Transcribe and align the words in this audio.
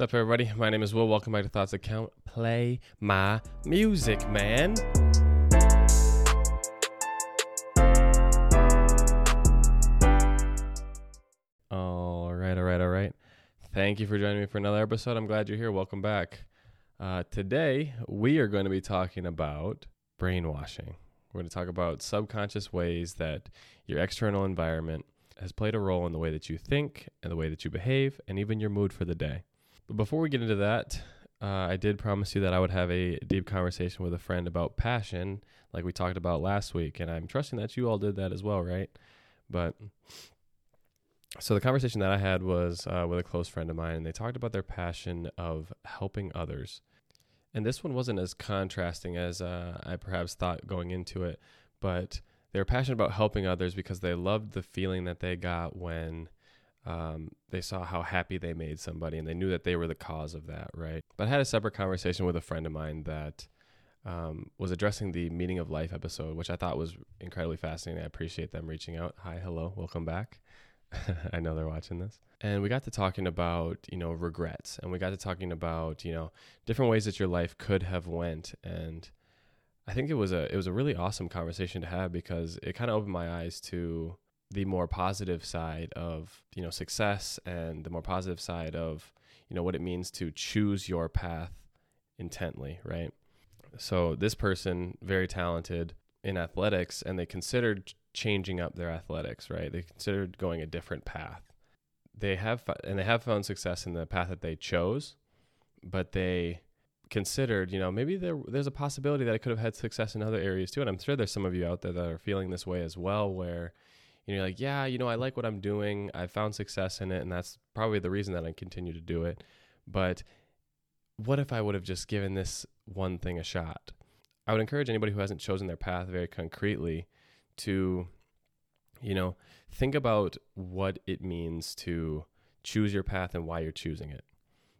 What's 0.00 0.14
up, 0.14 0.18
everybody? 0.18 0.50
My 0.56 0.70
name 0.70 0.82
is 0.82 0.94
Will. 0.94 1.06
Welcome 1.06 1.34
back 1.34 1.42
to 1.42 1.50
Thoughts 1.50 1.72
That 1.72 1.80
Count. 1.80 2.10
Play 2.24 2.80
my 3.00 3.38
music, 3.66 4.26
man. 4.30 4.74
All 11.70 12.32
right, 12.32 12.56
all 12.56 12.62
right, 12.62 12.80
all 12.80 12.88
right. 12.88 13.12
Thank 13.74 14.00
you 14.00 14.06
for 14.06 14.18
joining 14.18 14.40
me 14.40 14.46
for 14.46 14.56
another 14.56 14.80
episode. 14.80 15.18
I'm 15.18 15.26
glad 15.26 15.50
you're 15.50 15.58
here. 15.58 15.70
Welcome 15.70 16.00
back. 16.00 16.44
Uh, 16.98 17.24
today, 17.30 17.92
we 18.08 18.38
are 18.38 18.48
going 18.48 18.64
to 18.64 18.70
be 18.70 18.80
talking 18.80 19.26
about 19.26 19.84
brainwashing. 20.18 20.96
We're 21.30 21.40
going 21.40 21.50
to 21.50 21.54
talk 21.54 21.68
about 21.68 22.00
subconscious 22.00 22.72
ways 22.72 23.16
that 23.16 23.50
your 23.84 23.98
external 23.98 24.46
environment 24.46 25.04
has 25.42 25.52
played 25.52 25.74
a 25.74 25.78
role 25.78 26.06
in 26.06 26.14
the 26.14 26.18
way 26.18 26.30
that 26.30 26.48
you 26.48 26.56
think 26.56 27.10
and 27.22 27.30
the 27.30 27.36
way 27.36 27.50
that 27.50 27.66
you 27.66 27.70
behave 27.70 28.18
and 28.26 28.38
even 28.38 28.60
your 28.60 28.70
mood 28.70 28.94
for 28.94 29.04
the 29.04 29.14
day. 29.14 29.44
But 29.90 29.96
before 29.96 30.20
we 30.20 30.28
get 30.28 30.40
into 30.40 30.54
that, 30.54 31.02
uh, 31.42 31.46
I 31.46 31.76
did 31.76 31.98
promise 31.98 32.36
you 32.36 32.40
that 32.42 32.54
I 32.54 32.60
would 32.60 32.70
have 32.70 32.92
a 32.92 33.18
deep 33.26 33.44
conversation 33.44 34.04
with 34.04 34.14
a 34.14 34.20
friend 34.20 34.46
about 34.46 34.76
passion, 34.76 35.42
like 35.72 35.84
we 35.84 35.90
talked 35.90 36.16
about 36.16 36.40
last 36.40 36.74
week. 36.74 37.00
And 37.00 37.10
I'm 37.10 37.26
trusting 37.26 37.58
that 37.58 37.76
you 37.76 37.90
all 37.90 37.98
did 37.98 38.14
that 38.14 38.32
as 38.32 38.40
well, 38.40 38.62
right? 38.62 38.88
But 39.50 39.74
so 41.40 41.54
the 41.54 41.60
conversation 41.60 42.00
that 42.02 42.12
I 42.12 42.18
had 42.18 42.44
was 42.44 42.86
uh, 42.86 43.04
with 43.08 43.18
a 43.18 43.24
close 43.24 43.48
friend 43.48 43.68
of 43.68 43.74
mine, 43.74 43.96
and 43.96 44.06
they 44.06 44.12
talked 44.12 44.36
about 44.36 44.52
their 44.52 44.62
passion 44.62 45.28
of 45.36 45.72
helping 45.84 46.30
others. 46.36 46.82
And 47.52 47.66
this 47.66 47.82
one 47.82 47.92
wasn't 47.92 48.20
as 48.20 48.32
contrasting 48.32 49.16
as 49.16 49.42
uh, 49.42 49.80
I 49.84 49.96
perhaps 49.96 50.34
thought 50.34 50.68
going 50.68 50.92
into 50.92 51.24
it, 51.24 51.40
but 51.80 52.20
they 52.52 52.60
were 52.60 52.64
passionate 52.64 52.94
about 52.94 53.14
helping 53.14 53.44
others 53.44 53.74
because 53.74 53.98
they 53.98 54.14
loved 54.14 54.52
the 54.52 54.62
feeling 54.62 55.02
that 55.06 55.18
they 55.18 55.34
got 55.34 55.76
when 55.76 56.28
um, 56.86 57.28
they 57.50 57.60
saw 57.60 57.84
how 57.84 58.02
happy 58.02 58.38
they 58.38 58.54
made 58.54 58.80
somebody 58.80 59.18
and 59.18 59.26
they 59.26 59.34
knew 59.34 59.50
that 59.50 59.64
they 59.64 59.76
were 59.76 59.86
the 59.86 59.94
cause 59.94 60.34
of 60.34 60.46
that, 60.46 60.70
right? 60.74 61.04
But 61.16 61.26
I 61.26 61.30
had 61.30 61.40
a 61.40 61.44
separate 61.44 61.74
conversation 61.74 62.26
with 62.26 62.36
a 62.36 62.40
friend 62.40 62.66
of 62.66 62.72
mine 62.72 63.04
that 63.04 63.48
um, 64.04 64.50
was 64.58 64.70
addressing 64.70 65.12
the 65.12 65.28
meaning 65.30 65.58
of 65.58 65.70
life 65.70 65.92
episode, 65.92 66.36
which 66.36 66.48
I 66.50 66.56
thought 66.56 66.78
was 66.78 66.94
incredibly 67.20 67.58
fascinating. 67.58 68.02
I 68.02 68.06
appreciate 68.06 68.52
them 68.52 68.66
reaching 68.66 68.96
out. 68.96 69.14
Hi, 69.18 69.38
hello, 69.42 69.74
welcome 69.76 70.04
back. 70.04 70.40
I 71.32 71.40
know 71.40 71.54
they're 71.54 71.68
watching 71.68 71.98
this. 71.98 72.18
And 72.40 72.62
we 72.62 72.70
got 72.70 72.84
to 72.84 72.90
talking 72.90 73.26
about, 73.26 73.78
you 73.92 73.98
know, 73.98 74.12
regrets 74.12 74.78
and 74.82 74.90
we 74.90 74.98
got 74.98 75.10
to 75.10 75.18
talking 75.18 75.52
about, 75.52 76.04
you 76.04 76.12
know, 76.12 76.32
different 76.64 76.90
ways 76.90 77.04
that 77.04 77.18
your 77.18 77.28
life 77.28 77.58
could 77.58 77.82
have 77.82 78.06
went 78.06 78.54
and 78.64 79.10
I 79.90 79.92
think 79.92 80.08
it 80.08 80.14
was 80.14 80.30
a 80.30 80.52
it 80.52 80.56
was 80.56 80.68
a 80.68 80.72
really 80.72 80.94
awesome 80.94 81.28
conversation 81.28 81.80
to 81.80 81.88
have 81.88 82.12
because 82.12 82.60
it 82.62 82.74
kind 82.74 82.90
of 82.90 82.96
opened 82.96 83.12
my 83.12 83.28
eyes 83.28 83.60
to 83.62 84.16
the 84.50 84.64
more 84.64 84.88
positive 84.88 85.44
side 85.44 85.92
of, 85.94 86.42
you 86.54 86.62
know, 86.62 86.70
success 86.70 87.38
and 87.46 87.84
the 87.84 87.90
more 87.90 88.02
positive 88.02 88.40
side 88.40 88.74
of, 88.74 89.12
you 89.48 89.54
know, 89.54 89.62
what 89.62 89.74
it 89.74 89.80
means 89.80 90.10
to 90.10 90.30
choose 90.30 90.88
your 90.88 91.08
path 91.08 91.52
intently, 92.18 92.80
right? 92.84 93.12
So 93.78 94.16
this 94.16 94.34
person 94.34 94.98
very 95.02 95.28
talented 95.28 95.94
in 96.24 96.36
athletics 96.36 97.02
and 97.02 97.18
they 97.18 97.26
considered 97.26 97.94
changing 98.12 98.60
up 98.60 98.74
their 98.74 98.90
athletics, 98.90 99.48
right? 99.50 99.72
They 99.72 99.82
considered 99.82 100.38
going 100.38 100.60
a 100.60 100.66
different 100.66 101.04
path. 101.04 101.42
They 102.16 102.36
have 102.36 102.62
and 102.84 102.98
they 102.98 103.04
have 103.04 103.22
found 103.22 103.46
success 103.46 103.86
in 103.86 103.94
the 103.94 104.06
path 104.06 104.28
that 104.28 104.42
they 104.42 104.56
chose, 104.56 105.16
but 105.82 106.12
they 106.12 106.60
considered, 107.08 107.72
you 107.72 107.78
know, 107.78 107.90
maybe 107.90 108.16
there 108.16 108.36
there's 108.46 108.66
a 108.66 108.72
possibility 108.72 109.24
that 109.24 109.34
I 109.34 109.38
could 109.38 109.50
have 109.50 109.58
had 109.58 109.74
success 109.74 110.14
in 110.14 110.22
other 110.22 110.38
areas 110.38 110.70
too. 110.70 110.80
And 110.80 110.90
I'm 110.90 110.98
sure 110.98 111.16
there's 111.16 111.32
some 111.32 111.46
of 111.46 111.54
you 111.54 111.66
out 111.66 111.82
there 111.82 111.92
that 111.92 112.06
are 112.06 112.18
feeling 112.18 112.50
this 112.50 112.66
way 112.66 112.82
as 112.82 112.96
well, 112.96 113.32
where 113.32 113.72
you 114.30 114.36
know, 114.36 114.42
you're 114.42 114.48
like, 114.50 114.60
yeah, 114.60 114.84
you 114.86 114.96
know, 114.96 115.08
I 115.08 115.16
like 115.16 115.36
what 115.36 115.44
I'm 115.44 115.58
doing. 115.60 116.08
I 116.14 116.28
found 116.28 116.54
success 116.54 117.00
in 117.00 117.10
it, 117.10 117.20
and 117.20 117.32
that's 117.32 117.58
probably 117.74 117.98
the 117.98 118.10
reason 118.10 118.32
that 118.34 118.44
I 118.44 118.52
continue 118.52 118.92
to 118.92 119.00
do 119.00 119.24
it. 119.24 119.42
But 119.88 120.22
what 121.16 121.40
if 121.40 121.52
I 121.52 121.60
would 121.60 121.74
have 121.74 121.82
just 121.82 122.06
given 122.06 122.34
this 122.34 122.64
one 122.84 123.18
thing 123.18 123.40
a 123.40 123.42
shot? 123.42 123.90
I 124.46 124.52
would 124.52 124.60
encourage 124.60 124.88
anybody 124.88 125.10
who 125.10 125.18
hasn't 125.18 125.40
chosen 125.40 125.66
their 125.66 125.76
path 125.76 126.06
very 126.06 126.28
concretely 126.28 127.08
to, 127.58 128.06
you 129.02 129.14
know, 129.16 129.34
think 129.68 129.96
about 129.96 130.36
what 130.54 131.00
it 131.08 131.22
means 131.22 131.74
to 131.76 132.24
choose 132.62 132.94
your 132.94 133.02
path 133.02 133.34
and 133.34 133.46
why 133.48 133.60
you're 133.60 133.72
choosing 133.72 134.10
it. 134.10 134.24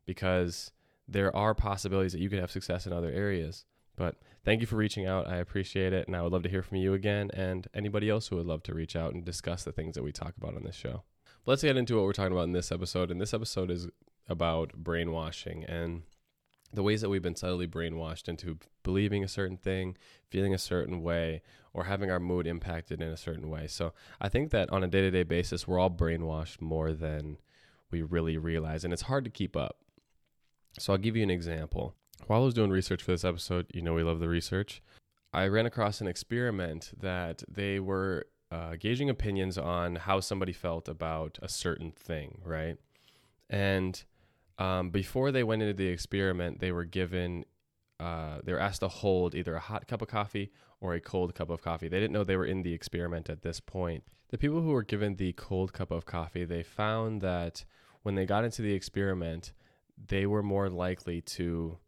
Because 0.06 0.70
there 1.08 1.34
are 1.34 1.56
possibilities 1.56 2.12
that 2.12 2.20
you 2.20 2.30
could 2.30 2.38
have 2.38 2.52
success 2.52 2.86
in 2.86 2.92
other 2.92 3.10
areas. 3.10 3.64
But 4.00 4.16
thank 4.46 4.62
you 4.62 4.66
for 4.66 4.76
reaching 4.76 5.04
out. 5.04 5.28
I 5.28 5.36
appreciate 5.36 5.92
it. 5.92 6.06
And 6.06 6.16
I 6.16 6.22
would 6.22 6.32
love 6.32 6.42
to 6.44 6.48
hear 6.48 6.62
from 6.62 6.78
you 6.78 6.94
again 6.94 7.30
and 7.34 7.68
anybody 7.74 8.08
else 8.08 8.28
who 8.28 8.36
would 8.36 8.46
love 8.46 8.62
to 8.62 8.72
reach 8.72 8.96
out 8.96 9.12
and 9.12 9.26
discuss 9.26 9.62
the 9.62 9.72
things 9.72 9.94
that 9.94 10.02
we 10.02 10.10
talk 10.10 10.32
about 10.38 10.56
on 10.56 10.64
this 10.64 10.74
show. 10.74 11.02
Let's 11.44 11.60
get 11.60 11.76
into 11.76 11.96
what 11.96 12.04
we're 12.06 12.14
talking 12.14 12.32
about 12.32 12.44
in 12.44 12.52
this 12.52 12.72
episode. 12.72 13.10
And 13.10 13.20
this 13.20 13.34
episode 13.34 13.70
is 13.70 13.88
about 14.26 14.72
brainwashing 14.72 15.64
and 15.64 16.04
the 16.72 16.82
ways 16.82 17.02
that 17.02 17.10
we've 17.10 17.20
been 17.20 17.36
subtly 17.36 17.68
brainwashed 17.68 18.26
into 18.26 18.56
believing 18.82 19.22
a 19.22 19.28
certain 19.28 19.58
thing, 19.58 19.98
feeling 20.30 20.54
a 20.54 20.58
certain 20.58 21.02
way, 21.02 21.42
or 21.74 21.84
having 21.84 22.10
our 22.10 22.20
mood 22.20 22.46
impacted 22.46 23.02
in 23.02 23.08
a 23.08 23.18
certain 23.18 23.50
way. 23.50 23.66
So 23.66 23.92
I 24.18 24.30
think 24.30 24.50
that 24.52 24.70
on 24.70 24.82
a 24.82 24.88
day 24.88 25.02
to 25.02 25.10
day 25.10 25.24
basis, 25.24 25.68
we're 25.68 25.78
all 25.78 25.90
brainwashed 25.90 26.62
more 26.62 26.94
than 26.94 27.36
we 27.90 28.00
really 28.00 28.38
realize. 28.38 28.82
And 28.82 28.94
it's 28.94 29.02
hard 29.02 29.24
to 29.24 29.30
keep 29.30 29.58
up. 29.58 29.76
So 30.78 30.94
I'll 30.94 30.98
give 30.98 31.16
you 31.16 31.22
an 31.22 31.30
example. 31.30 31.96
While 32.26 32.42
I 32.42 32.44
was 32.44 32.54
doing 32.54 32.70
research 32.70 33.02
for 33.02 33.10
this 33.12 33.24
episode, 33.24 33.66
you 33.72 33.82
know 33.82 33.94
we 33.94 34.02
love 34.02 34.20
the 34.20 34.28
research, 34.28 34.82
I 35.32 35.46
ran 35.46 35.66
across 35.66 36.00
an 36.00 36.06
experiment 36.06 36.92
that 37.00 37.42
they 37.48 37.80
were 37.80 38.26
uh, 38.50 38.76
gauging 38.78 39.10
opinions 39.10 39.56
on 39.56 39.96
how 39.96 40.20
somebody 40.20 40.52
felt 40.52 40.88
about 40.88 41.38
a 41.42 41.48
certain 41.48 41.92
thing, 41.92 42.40
right? 42.44 42.76
And 43.48 44.02
um, 44.58 44.90
before 44.90 45.32
they 45.32 45.44
went 45.44 45.62
into 45.62 45.74
the 45.74 45.86
experiment, 45.86 46.60
they 46.60 46.72
were 46.72 46.84
given, 46.84 47.44
uh, 47.98 48.38
they 48.44 48.52
were 48.52 48.60
asked 48.60 48.80
to 48.80 48.88
hold 48.88 49.34
either 49.34 49.54
a 49.54 49.60
hot 49.60 49.86
cup 49.86 50.02
of 50.02 50.08
coffee 50.08 50.50
or 50.80 50.94
a 50.94 51.00
cold 51.00 51.34
cup 51.34 51.50
of 51.50 51.62
coffee. 51.62 51.88
They 51.88 52.00
didn't 52.00 52.12
know 52.12 52.24
they 52.24 52.36
were 52.36 52.46
in 52.46 52.62
the 52.62 52.72
experiment 52.72 53.30
at 53.30 53.42
this 53.42 53.60
point. 53.60 54.04
The 54.30 54.38
people 54.38 54.62
who 54.62 54.70
were 54.70 54.82
given 54.82 55.16
the 55.16 55.32
cold 55.32 55.72
cup 55.72 55.90
of 55.90 56.06
coffee, 56.06 56.44
they 56.44 56.62
found 56.62 57.20
that 57.20 57.64
when 58.02 58.14
they 58.14 58.26
got 58.26 58.44
into 58.44 58.62
the 58.62 58.72
experiment, 58.74 59.52
they 60.08 60.26
were 60.26 60.42
more 60.42 60.68
likely 60.68 61.20
to 61.20 61.78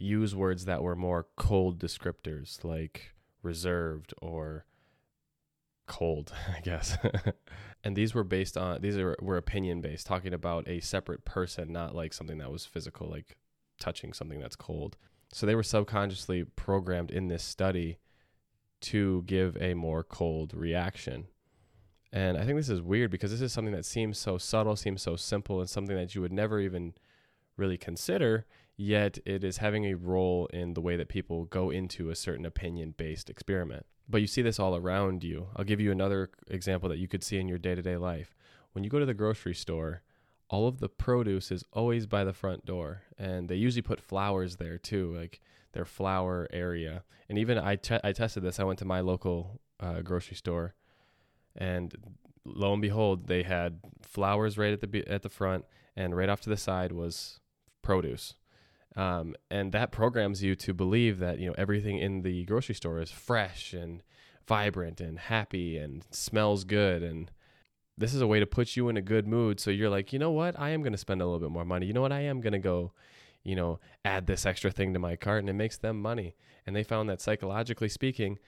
use 0.00 0.34
words 0.34 0.64
that 0.64 0.82
were 0.82 0.96
more 0.96 1.26
cold 1.36 1.78
descriptors 1.78 2.64
like 2.64 3.14
reserved 3.42 4.14
or 4.20 4.64
cold, 5.86 6.32
I 6.56 6.60
guess. 6.60 6.96
and 7.84 7.96
these 7.96 8.14
were 8.14 8.24
based 8.24 8.56
on 8.56 8.80
these 8.80 8.96
are 8.96 9.16
were 9.20 9.36
opinion 9.36 9.80
based, 9.80 10.06
talking 10.06 10.32
about 10.32 10.68
a 10.68 10.80
separate 10.80 11.24
person, 11.24 11.72
not 11.72 11.94
like 11.94 12.12
something 12.12 12.38
that 12.38 12.52
was 12.52 12.64
physical, 12.64 13.08
like 13.08 13.36
touching 13.80 14.12
something 14.12 14.40
that's 14.40 14.56
cold. 14.56 14.96
So 15.32 15.46
they 15.46 15.54
were 15.54 15.62
subconsciously 15.62 16.44
programmed 16.44 17.10
in 17.10 17.28
this 17.28 17.42
study 17.42 17.98
to 18.80 19.22
give 19.26 19.56
a 19.60 19.74
more 19.74 20.02
cold 20.02 20.54
reaction. 20.54 21.26
And 22.12 22.38
I 22.38 22.44
think 22.44 22.56
this 22.56 22.70
is 22.70 22.80
weird 22.80 23.10
because 23.10 23.30
this 23.30 23.42
is 23.42 23.52
something 23.52 23.74
that 23.74 23.84
seems 23.84 24.18
so 24.18 24.38
subtle, 24.38 24.76
seems 24.76 25.02
so 25.02 25.16
simple, 25.16 25.60
and 25.60 25.68
something 25.68 25.96
that 25.96 26.14
you 26.14 26.22
would 26.22 26.32
never 26.32 26.58
even 26.60 26.94
really 27.58 27.76
consider, 27.76 28.46
yet 28.78 29.18
it 29.26 29.42
is 29.42 29.58
having 29.58 29.84
a 29.86 29.94
role 29.94 30.46
in 30.52 30.72
the 30.72 30.80
way 30.80 30.96
that 30.96 31.08
people 31.08 31.44
go 31.46 31.68
into 31.68 32.08
a 32.08 32.14
certain 32.16 32.46
opinion 32.46 32.94
based 32.96 33.28
experiment. 33.28 33.84
But 34.08 34.20
you 34.22 34.26
see 34.26 34.40
this 34.40 34.60
all 34.60 34.74
around 34.74 35.22
you. 35.22 35.48
I'll 35.56 35.64
give 35.64 35.80
you 35.80 35.90
another 35.90 36.30
example 36.46 36.88
that 36.88 36.98
you 36.98 37.08
could 37.08 37.24
see 37.24 37.38
in 37.38 37.48
your 37.48 37.58
day 37.58 37.74
to 37.74 37.82
day 37.82 37.96
life. 37.96 38.34
When 38.72 38.84
you 38.84 38.88
go 38.88 39.00
to 39.00 39.04
the 39.04 39.14
grocery 39.14 39.54
store, 39.54 40.02
all 40.48 40.68
of 40.68 40.78
the 40.78 40.88
produce 40.88 41.50
is 41.50 41.64
always 41.72 42.06
by 42.06 42.24
the 42.24 42.32
front 42.32 42.64
door, 42.64 43.02
and 43.18 43.48
they 43.48 43.56
usually 43.56 43.82
put 43.82 44.00
flowers 44.00 44.56
there 44.56 44.78
too, 44.78 45.14
like 45.14 45.40
their 45.72 45.84
flower 45.84 46.48
area. 46.52 47.02
And 47.28 47.36
even 47.36 47.58
I, 47.58 47.78
I 48.04 48.12
tested 48.12 48.42
this. 48.42 48.60
I 48.60 48.64
went 48.64 48.78
to 48.78 48.86
my 48.86 49.00
local 49.00 49.60
uh, 49.80 50.00
grocery 50.00 50.36
store, 50.36 50.74
and 51.56 51.94
lo 52.44 52.72
and 52.72 52.80
behold, 52.80 53.26
they 53.26 53.42
had 53.42 53.80
flowers 54.02 54.56
right 54.56 54.72
at 54.72 54.80
the 54.80 55.04
at 55.08 55.22
the 55.22 55.28
front, 55.28 55.64
and 55.96 56.16
right 56.16 56.28
off 56.28 56.40
to 56.42 56.48
the 56.48 56.56
side 56.56 56.92
was 56.92 57.40
produce. 57.82 58.34
Um, 58.96 59.34
and 59.50 59.72
that 59.72 59.92
programs 59.92 60.42
you 60.42 60.56
to 60.56 60.74
believe 60.74 61.18
that 61.18 61.38
you 61.38 61.48
know 61.48 61.54
everything 61.56 61.98
in 61.98 62.22
the 62.22 62.44
grocery 62.44 62.74
store 62.74 63.00
is 63.00 63.10
fresh 63.10 63.72
and 63.72 64.02
vibrant 64.46 65.00
and 65.00 65.18
happy 65.18 65.76
and 65.76 66.04
smells 66.10 66.64
good. 66.64 67.02
And 67.02 67.30
this 67.96 68.14
is 68.14 68.20
a 68.20 68.26
way 68.26 68.40
to 68.40 68.46
put 68.46 68.76
you 68.76 68.88
in 68.88 68.96
a 68.96 69.02
good 69.02 69.26
mood. 69.26 69.60
So 69.60 69.70
you're 69.70 69.90
like 69.90 70.12
you 70.12 70.18
know 70.18 70.30
what? 70.30 70.58
I 70.58 70.70
am 70.70 70.82
going 70.82 70.92
to 70.92 70.98
spend 70.98 71.22
a 71.22 71.24
little 71.26 71.40
bit 71.40 71.50
more 71.50 71.64
money. 71.64 71.86
You 71.86 71.92
know 71.92 72.02
what? 72.02 72.12
I 72.12 72.20
am 72.20 72.40
going 72.40 72.54
to 72.54 72.58
go 72.58 72.92
you 73.44 73.54
know 73.54 73.78
add 74.04 74.26
this 74.26 74.44
extra 74.44 74.70
thing 74.70 74.92
to 74.94 74.98
my 74.98 75.16
cart 75.16 75.40
and 75.40 75.48
it 75.48 75.54
makes 75.54 75.78
them 75.78 76.00
money. 76.00 76.34
And 76.66 76.74
they 76.74 76.82
found 76.82 77.08
that 77.08 77.20
psychologically 77.20 77.88
speaking 77.88 78.38